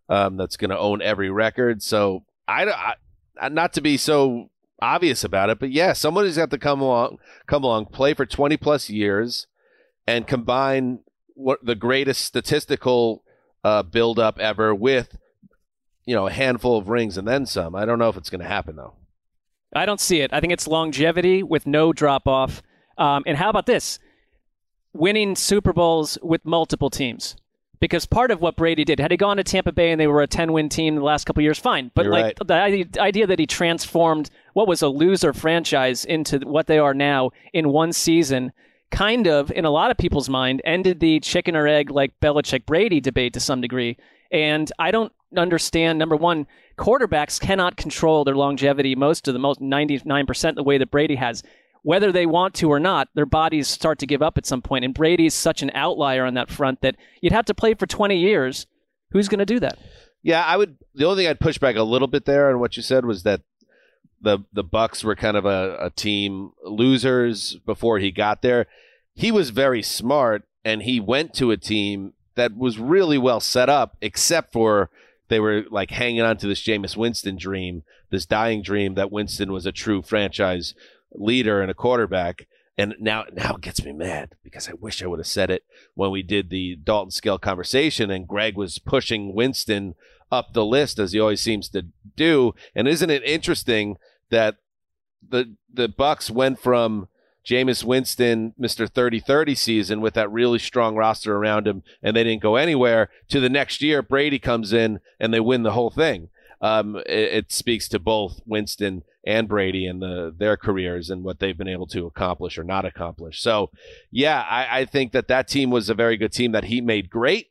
[0.07, 1.83] um, that's going to own every record.
[1.83, 2.95] So I,
[3.39, 4.49] I, not to be so
[4.81, 7.17] obvious about it, but yeah, somebody's got to come along,
[7.47, 9.47] come along, play for 20 plus years
[10.07, 10.99] and combine
[11.39, 13.23] what the greatest statistical
[13.63, 15.17] uh, build up ever with
[16.05, 17.75] you know a handful of rings and then some.
[17.75, 18.93] I don't know if it's going to happen though.
[19.75, 20.33] I don't see it.
[20.33, 22.61] I think it's longevity with no drop off.
[22.97, 23.99] Um, and how about this?
[24.93, 27.35] Winning Super Bowls with multiple teams.
[27.79, 30.21] Because part of what Brady did, had he gone to Tampa Bay and they were
[30.21, 31.91] a 10 win team the last couple of years, fine.
[31.93, 32.83] But You're like right.
[32.91, 37.31] the idea that he transformed what was a loser franchise into what they are now
[37.53, 38.51] in one season,
[38.91, 42.65] kind of, in a lot of people's mind, ended the chicken or egg like Belichick
[42.65, 43.97] Brady debate to some degree.
[44.31, 49.59] And I don't understand, number one, quarterbacks cannot control their longevity most of the most
[49.59, 51.43] 99% the way that Brady has.
[51.81, 54.83] Whether they want to or not, their bodies start to give up at some point.
[54.83, 58.17] And Brady's such an outlier on that front that you'd have to play for 20
[58.17, 58.67] years.
[59.11, 59.79] Who's going to do that?
[60.21, 60.77] Yeah, I would.
[60.93, 63.23] The only thing I'd push back a little bit there on what you said was
[63.23, 63.41] that
[64.21, 68.67] the the Bucks were kind of a, a team losers before he got there.
[69.13, 73.69] He was very smart, and he went to a team that was really well set
[73.69, 74.89] up, except for
[75.27, 79.51] they were like hanging on to this Jameis Winston dream, this dying dream that Winston
[79.51, 80.73] was a true franchise
[81.11, 82.47] leader and a quarterback.
[82.77, 85.63] And now, now it gets me mad because I wish I would have said it
[85.95, 89.95] when we did the Dalton Scale conversation, and Greg was pushing Winston
[90.31, 92.53] up the list as he always seems to do.
[92.75, 93.97] And isn't it interesting
[94.29, 94.57] that
[95.27, 97.07] the the Bucks went from
[97.45, 98.87] Jameis Winston, Mr.
[98.87, 103.09] 30-30 season with that really strong roster around him, and they didn't go anywhere.
[103.29, 106.29] To the next year, Brady comes in and they win the whole thing.
[106.61, 111.39] Um, it, it speaks to both Winston and Brady and the, their careers and what
[111.39, 113.41] they've been able to accomplish or not accomplish.
[113.41, 113.71] So,
[114.11, 117.09] yeah, I, I think that that team was a very good team that he made
[117.09, 117.47] great.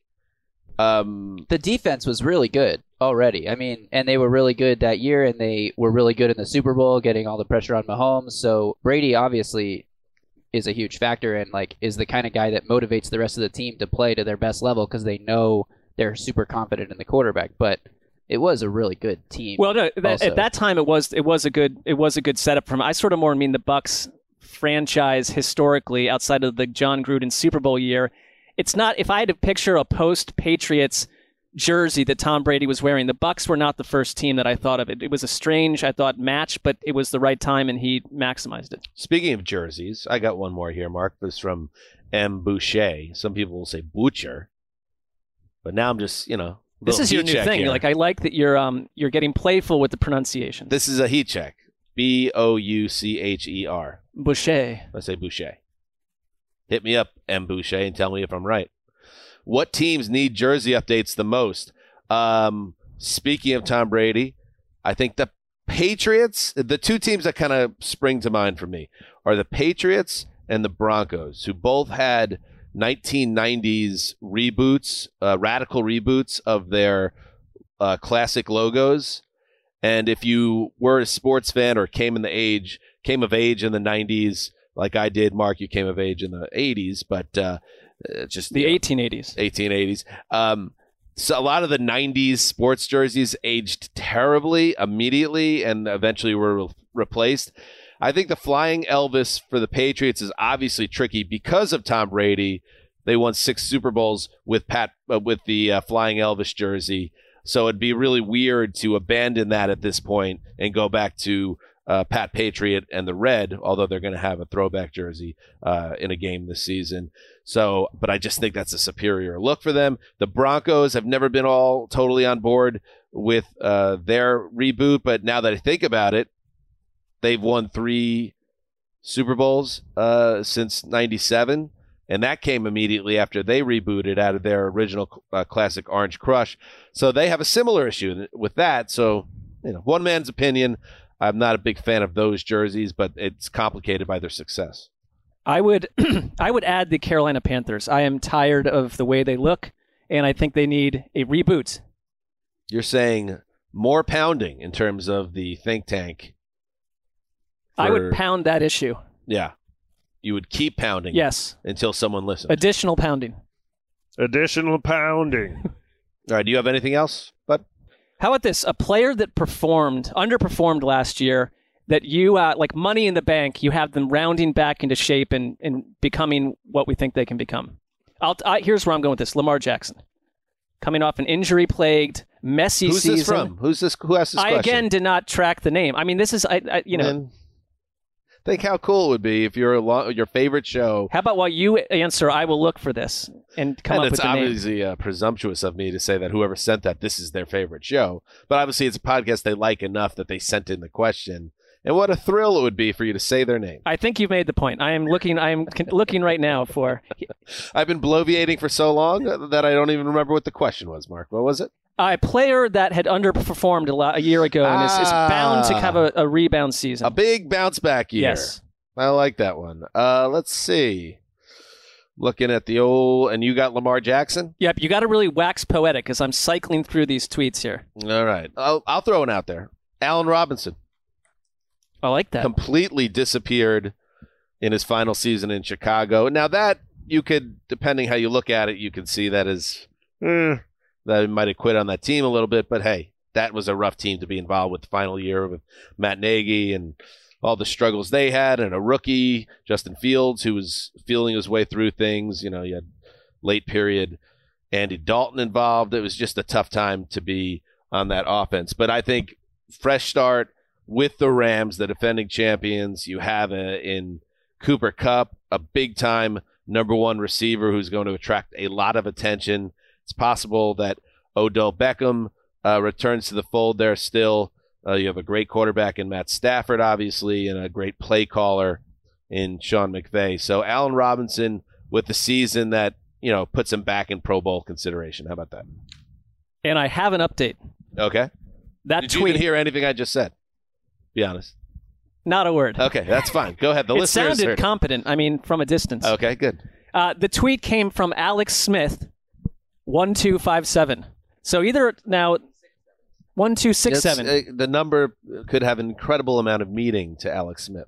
[0.79, 3.49] Um, the defense was really good already.
[3.49, 6.37] I mean, and they were really good that year, and they were really good in
[6.37, 8.33] the Super Bowl, getting all the pressure on Mahomes.
[8.33, 9.87] So Brady obviously
[10.53, 13.37] is a huge factor, and like is the kind of guy that motivates the rest
[13.37, 15.67] of the team to play to their best level because they know
[15.97, 17.53] they're super confident in the quarterback.
[17.59, 17.81] But
[18.29, 19.57] it was a really good team.
[19.59, 22.21] Well, no, that, at that time it was it was a good it was a
[22.21, 22.83] good setup for him.
[22.83, 24.09] I sort of more mean the Bucks
[24.41, 28.11] franchise historically outside of the Jon Gruden Super Bowl year.
[28.59, 31.07] It's not if I had to picture a post Patriots
[31.55, 34.55] jersey that Tom Brady was wearing, the Bucks were not the first team that I
[34.57, 34.91] thought of.
[34.91, 37.79] It, it was a strange, I thought, match, but it was the right time and
[37.79, 38.87] he maximized it.
[38.95, 41.15] Speaking of jerseys, I got one more here, Mark.
[41.21, 41.71] This is from
[42.13, 42.43] M.
[42.43, 43.15] Boucher.
[43.15, 44.51] Some people will say Butcher,
[45.65, 47.61] but now I'm just, you know, This is your new thing.
[47.61, 47.69] here.
[47.69, 50.69] Like I like that you're um you're getting playful with the pronunciation.
[50.69, 51.57] This is a heat check.
[51.95, 54.03] B O U C H E R.
[54.15, 54.81] Boucher.
[54.95, 55.59] I say Boucher.
[56.69, 57.47] Hit me up, M.
[57.47, 58.71] Boucher, and tell me if I'm right.
[59.45, 61.73] What teams need jersey updates the most?
[62.11, 64.35] Um, speaking of Tom Brady,
[64.85, 65.31] I think the
[65.67, 68.89] Patriots, the two teams that kind of spring to mind for me
[69.25, 72.39] are the Patriots and the Broncos, who both had
[72.77, 77.13] 1990s reboots, uh, radical reboots of their
[77.81, 79.23] uh, classic logos.
[79.83, 83.63] And if you were a sports fan or came in the age, came of age
[83.63, 87.37] in the 90s, like I did, Mark, you came of age in the 80s, but
[87.37, 87.59] uh,
[88.09, 89.35] uh, just The you know, 1880s.
[89.37, 90.05] 1880s.
[90.31, 90.73] Um,
[91.17, 96.69] so a lot of the 90s sports jerseys aged terribly immediately and eventually were re-
[96.95, 97.51] replaced.
[98.01, 102.63] I think the flying Elvis for the Patriots is obviously tricky because of Tom Brady.
[103.05, 107.11] They won six Super Bowls with Pat uh, with the uh, flying Elvis jersey,
[107.43, 111.59] so it'd be really weird to abandon that at this point and go back to
[111.89, 115.95] uh, Pat Patriot and the red, although they're going to have a throwback jersey uh,
[115.99, 117.11] in a game this season.
[117.45, 119.99] So, but I just think that's a superior look for them.
[120.19, 125.41] The Broncos have never been all totally on board with uh, their reboot, but now
[125.41, 126.29] that I think about it,
[127.23, 128.35] they've won three
[129.01, 131.71] Super Bowls uh, since '97,
[132.07, 136.59] and that came immediately after they rebooted out of their original uh, classic Orange Crush.
[136.93, 138.91] So they have a similar issue with that.
[138.91, 139.27] So,
[139.65, 140.77] you know, one man's opinion.
[141.21, 144.89] I'm not a big fan of those jerseys, but it's complicated by their success.
[145.45, 145.89] I would
[146.39, 147.89] I would add the Carolina Panthers.
[147.89, 149.73] I am tired of the way they look,
[150.11, 151.81] and I think they need a reboot.
[152.71, 153.39] You're saying
[153.73, 156.35] more pounding in terms of the think tank.
[157.77, 158.95] I would pound that issue.
[159.27, 159.53] Yeah.
[160.21, 161.15] You would keep pounding.
[161.15, 161.57] Yes.
[161.65, 162.53] Until someone listens.
[162.53, 163.37] Additional pounding.
[164.19, 165.63] Additional pounding.
[166.31, 166.45] All right.
[166.45, 167.33] Do you have anything else?
[167.47, 167.65] But
[168.19, 168.65] How about this?
[168.65, 171.53] A player that performed, underperformed last year,
[171.87, 175.33] that you, uh, like money in the bank, you have them rounding back into shape
[175.33, 177.79] and, and becoming what we think they can become.
[178.21, 180.03] I'll, I, here's where I'm going with this Lamar Jackson.
[180.81, 183.11] Coming off an injury plagued, messy who's season.
[183.11, 183.57] Who's this from?
[183.57, 183.97] Who's this?
[184.01, 184.55] Who asked this question?
[184.55, 184.75] I question?
[184.75, 185.97] again did not track the name.
[185.97, 187.05] I mean, this is, I, I you know.
[187.05, 187.31] Man,
[188.49, 191.09] think how cool it would be if your lo- your favorite show.
[191.13, 194.21] How about while you answer, I will look for this and come and up with
[194.21, 194.45] the name.
[194.45, 197.85] obviously uh, presumptuous of me to say that whoever sent that this is their favorite
[197.85, 201.53] show, but obviously it's a podcast they like enough that they sent in the question.
[201.85, 203.81] And what a thrill it would be for you to say their name.
[203.87, 204.83] I think you've made the point.
[204.83, 205.39] I am looking.
[205.39, 207.03] I am looking right now for
[207.75, 211.09] I've been bloviating for so long that I don't even remember what the question was.
[211.09, 211.71] Mark, what was it?
[211.99, 215.75] A player that had underperformed a, lot, a year ago and is, is bound to
[215.75, 215.81] Ah.
[215.81, 217.07] have a, a rebound season.
[217.07, 218.23] A big bounce back year.
[218.31, 218.61] Yes.
[218.97, 219.83] I like that one.
[219.95, 221.19] Uh, let's see.
[222.21, 224.57] Looking at the old, and you got Lamar Jackson.
[224.59, 227.87] Yep, you got to really wax poetic as I'm cycling through these tweets here.
[228.03, 229.71] All right, I'll, I'll throw one out there.
[230.03, 230.75] Allen Robinson
[232.03, 232.43] I like that.
[232.43, 233.93] completely disappeared
[234.61, 236.29] in his final season in Chicago.
[236.29, 239.87] Now that you could, depending how you look at it, you can see that as
[240.21, 240.57] eh,
[241.09, 242.69] that he might have quit on that team a little bit.
[242.69, 245.61] But hey, that was a rough team to be involved with the final year with
[245.97, 246.95] Matt Nagy and
[247.43, 251.65] all the struggles they had, and a rookie Justin Fields who was feeling his way
[251.65, 252.43] through things.
[252.43, 252.87] You know, you had
[253.43, 254.19] late period
[254.73, 255.95] Andy Dalton involved.
[255.95, 258.73] It was just a tough time to be on that offense.
[258.73, 259.37] But I think
[259.71, 260.55] fresh start
[260.87, 263.07] with the Rams, the defending champions.
[263.07, 264.21] You have a, in
[264.61, 269.07] Cooper Kupp, a big time number one receiver who's going to attract a lot of
[269.07, 269.73] attention.
[270.09, 270.99] It's possible that
[271.37, 272.31] Odell Beckham
[272.65, 274.53] uh, returns to the fold there still.
[274.87, 278.81] Uh, you have a great quarterback in Matt Stafford, obviously, and a great play caller
[279.29, 280.41] in Sean McVay.
[280.41, 284.63] So Allen Robinson with the season that you know puts him back in Pro Bowl
[284.63, 285.27] consideration.
[285.27, 285.67] How about that?
[286.65, 287.57] And I have an update.
[287.99, 288.31] Okay.
[288.87, 290.33] That Did you tweet, even hear anything I just said?
[291.13, 291.55] Be honest.
[292.25, 292.81] not a word.
[292.81, 293.59] Okay, that's fine.
[293.61, 293.87] Go ahead.
[293.87, 295.07] The it listeners sounded competent.
[295.07, 296.07] I mean, from a distance.
[296.07, 296.63] Okay, good.
[296.95, 299.07] Uh, the tweet came from Alex Smith,
[299.89, 301.07] one two five seven.
[301.43, 302.37] So either now,
[303.35, 304.29] one two six seven.
[304.29, 305.17] uh, the number
[305.47, 307.87] could have an incredible amount of meaning to Alex Smith.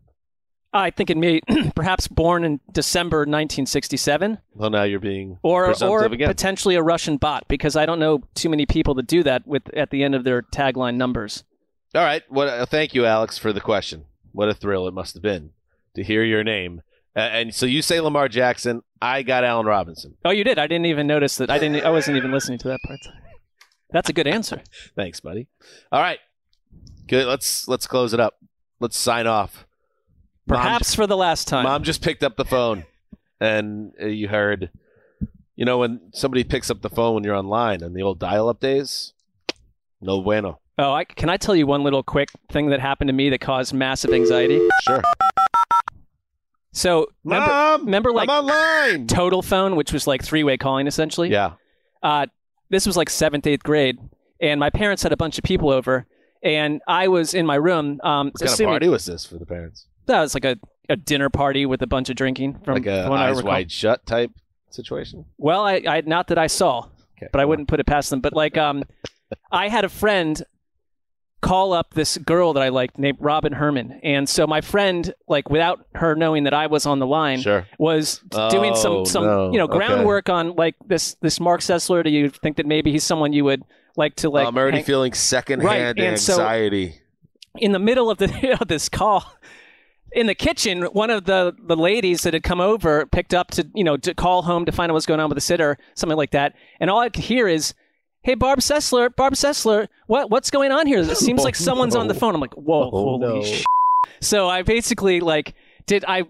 [0.72, 1.40] I think it may
[1.74, 6.28] perhaps born in December 1967, Well, now you're being or or again.
[6.28, 9.62] potentially a Russian bot, because I don't know too many people that do that with
[9.74, 11.42] at the end of their tagline numbers.
[11.94, 12.22] All right.
[12.28, 12.48] What?
[12.48, 14.04] Uh, thank you, Alex, for the question.
[14.32, 15.50] What a thrill it must have been
[15.96, 16.82] to hear your name.
[17.16, 18.82] Uh, and so you say Lamar Jackson.
[19.02, 20.16] I got Allen Robinson.
[20.24, 20.58] Oh, you did.
[20.58, 21.50] I didn't even notice that.
[21.50, 21.84] I didn't.
[21.84, 23.00] I wasn't even listening to that part.
[23.90, 24.62] That's a good answer.
[24.96, 25.48] Thanks, buddy.
[25.90, 26.18] All right.
[27.08, 27.26] Good.
[27.26, 28.38] Let's let's close it up.
[28.78, 29.66] Let's sign off.
[30.46, 31.64] Perhaps for the last time.
[31.64, 32.84] Mom just picked up the phone,
[33.40, 34.70] and uh, you heard,
[35.54, 38.58] you know, when somebody picks up the phone when you're online in the old dial-up
[38.58, 39.12] days,
[40.00, 40.58] no bueno.
[40.76, 43.40] Oh, I, can I tell you one little quick thing that happened to me that
[43.40, 44.66] caused massive anxiety?
[44.82, 45.02] Sure.
[46.72, 49.06] So, remember, Mom, remember like I'm online.
[49.06, 51.30] Total Phone, which was like three-way calling essentially.
[51.30, 51.52] Yeah.
[52.02, 52.26] Uh,
[52.68, 53.98] this was like seventh, eighth grade,
[54.40, 56.06] and my parents had a bunch of people over,
[56.42, 58.00] and I was in my room.
[58.04, 59.86] Um, What kind of party was this for the parents?
[60.06, 60.56] That was like a,
[60.88, 64.06] a dinner party with a bunch of drinking from Like a from eyes wide shut
[64.06, 64.30] type
[64.70, 65.24] situation.
[65.38, 66.86] Well, I, I not that I saw,
[67.32, 68.20] but I wouldn't put it past them.
[68.20, 68.84] But like, um,
[69.50, 70.40] I had a friend
[71.40, 75.48] call up this girl that I liked named Robin Herman, and so my friend, like,
[75.50, 77.66] without her knowing that I was on the line, Sure.
[77.78, 78.18] was
[78.50, 79.52] doing Oh, some some no.
[79.52, 79.76] you know Okay.
[79.78, 82.04] groundwork on like this this Mark Sessler.
[82.04, 83.62] Do you think that maybe he's someone you would
[83.96, 84.46] like to like?
[84.46, 86.96] I'm already hang- feeling secondhand Right, and so- anxiety.
[87.56, 89.24] in the middle of the of this call
[90.12, 93.66] in the kitchen one of the the ladies that had come over picked up to
[93.74, 96.16] you know to call home to find out what's going on with the sitter something
[96.16, 97.74] like that and all i could hear is
[98.22, 101.94] hey barb sessler barb sessler what what's going on here it seems Oh, like someone's
[101.96, 103.42] on the phone i'm like whoa Oh, holy no.
[103.44, 103.64] sh-.
[104.20, 105.54] So I basically like
[105.86, 106.24] did I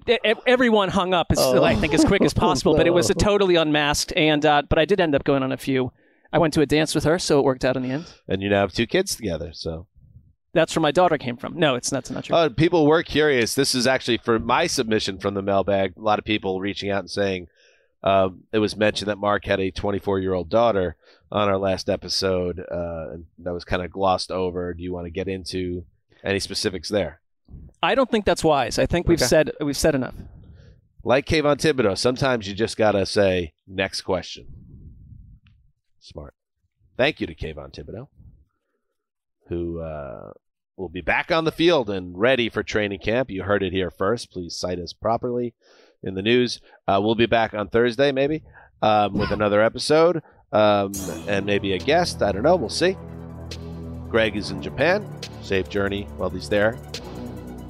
[0.47, 1.63] everyone hung up as, Oh.
[1.65, 4.13] I think as quick as possible, but it was a totally unmasked.
[4.17, 5.93] And uh, but I did end up going on a few.
[6.33, 8.07] I went to a dance with her, so it worked out in the end.
[8.27, 9.87] And you now have two kids together, so.
[10.55, 11.59] That's where my daughter came from.
[11.59, 12.35] No, it's that's not true.
[12.37, 13.55] Uh, people were curious.
[13.55, 15.95] This is actually for my submission from the mailbag.
[15.97, 17.49] A lot of people reaching out and saying
[18.03, 20.97] um, it was mentioned that Mark had a 24 year old daughter
[21.31, 24.73] on our last episode, uh, and that was kind of glossed over.
[24.75, 25.85] Do you want to get into
[26.25, 27.21] any specifics there?
[27.83, 28.79] I don't think that's wise.
[28.79, 29.27] I think we've Okay.
[29.27, 30.15] said we've said enough.
[31.03, 34.47] Like Kayvon Thibodeaux, sometimes you just gotta say next question.
[36.01, 36.35] Smart.
[36.97, 38.09] Thank you to Kayvon Thibodeaux,
[39.49, 40.33] who uh,
[40.77, 43.31] will be back on the field and ready for training camp.
[43.31, 44.31] You heard it here first.
[44.31, 45.55] Please cite us properly
[46.03, 46.61] in the news.
[46.87, 48.43] Uh, we'll be back on Thursday, maybe,
[48.83, 50.23] um, with another episode
[50.53, 50.93] um,
[51.29, 52.23] and maybe a guest.
[52.23, 52.57] I don't know.
[52.57, 52.97] We'll see.
[54.09, 55.07] Greg is in Japan.
[55.43, 56.79] Safe journey while he's there.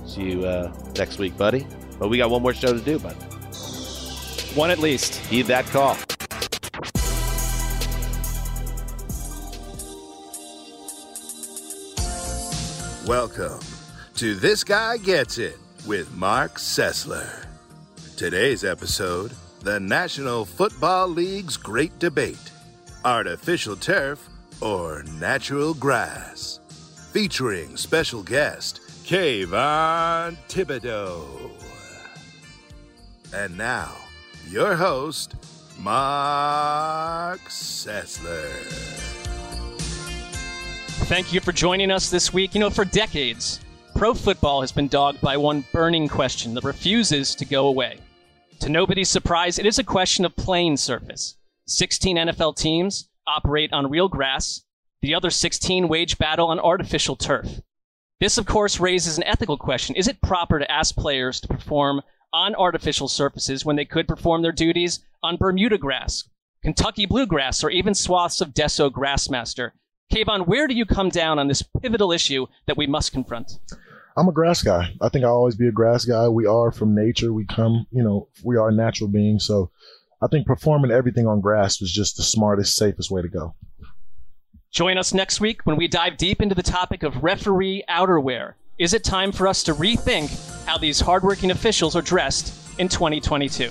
[0.07, 1.67] See you uh, next week, buddy.
[1.99, 3.15] But we got one more show to do, bud.
[4.55, 5.17] One at least.
[5.27, 5.97] Heed that call.
[13.07, 13.61] Welcome
[14.17, 17.50] to This Guy Gets It with Marc Sessler.
[18.21, 22.53] Today's episode the National Football League's Great Debate
[23.03, 24.29] Artificial Turf
[24.61, 26.61] or Natural Grass.
[27.13, 31.51] Featuring special guest Kayvon Thibodeaux.
[33.33, 33.91] And now,
[34.51, 35.35] your host,
[35.79, 38.51] Marc Sessler.
[41.07, 42.55] Thank you for joining us this week.
[42.55, 43.61] You know, for decades,
[43.95, 47.99] pro football has been dogged by one burning question that refuses to go away.
[48.61, 51.39] To nobody's surprise, it is a question of playing surface.
[51.67, 54.65] 16 NFL teams operate on real grass,
[55.01, 57.63] the other 16 wage battle on artificial turf.
[58.21, 59.97] This, of course, raises an ethical question.
[59.97, 62.03] Is it proper to ask players to perform
[62.35, 66.29] on artificial surfaces when they could perform their duties on Bermuda grass,
[66.63, 69.71] Kentucky bluegrass, or even swaths of Desso GrassMaster?
[70.13, 73.53] Kayvon, where do you come down on this pivotal issue that we must confront?
[74.17, 74.93] I'm a grass guy.
[75.01, 76.29] I think I'll always be a grass guy.
[76.29, 77.33] We are from nature.
[77.33, 79.47] We come, you know, we are natural beings.
[79.47, 79.71] So
[80.23, 83.55] I think performing everything on grass was just the smartest, safest way to go.
[84.71, 88.55] Join us next week when we dive deep into the topic of referee outerwear.
[88.79, 90.31] Is it time for us to rethink
[90.65, 93.71] how these hardworking officials are dressed in 2022?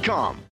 [0.01, 0.50] com.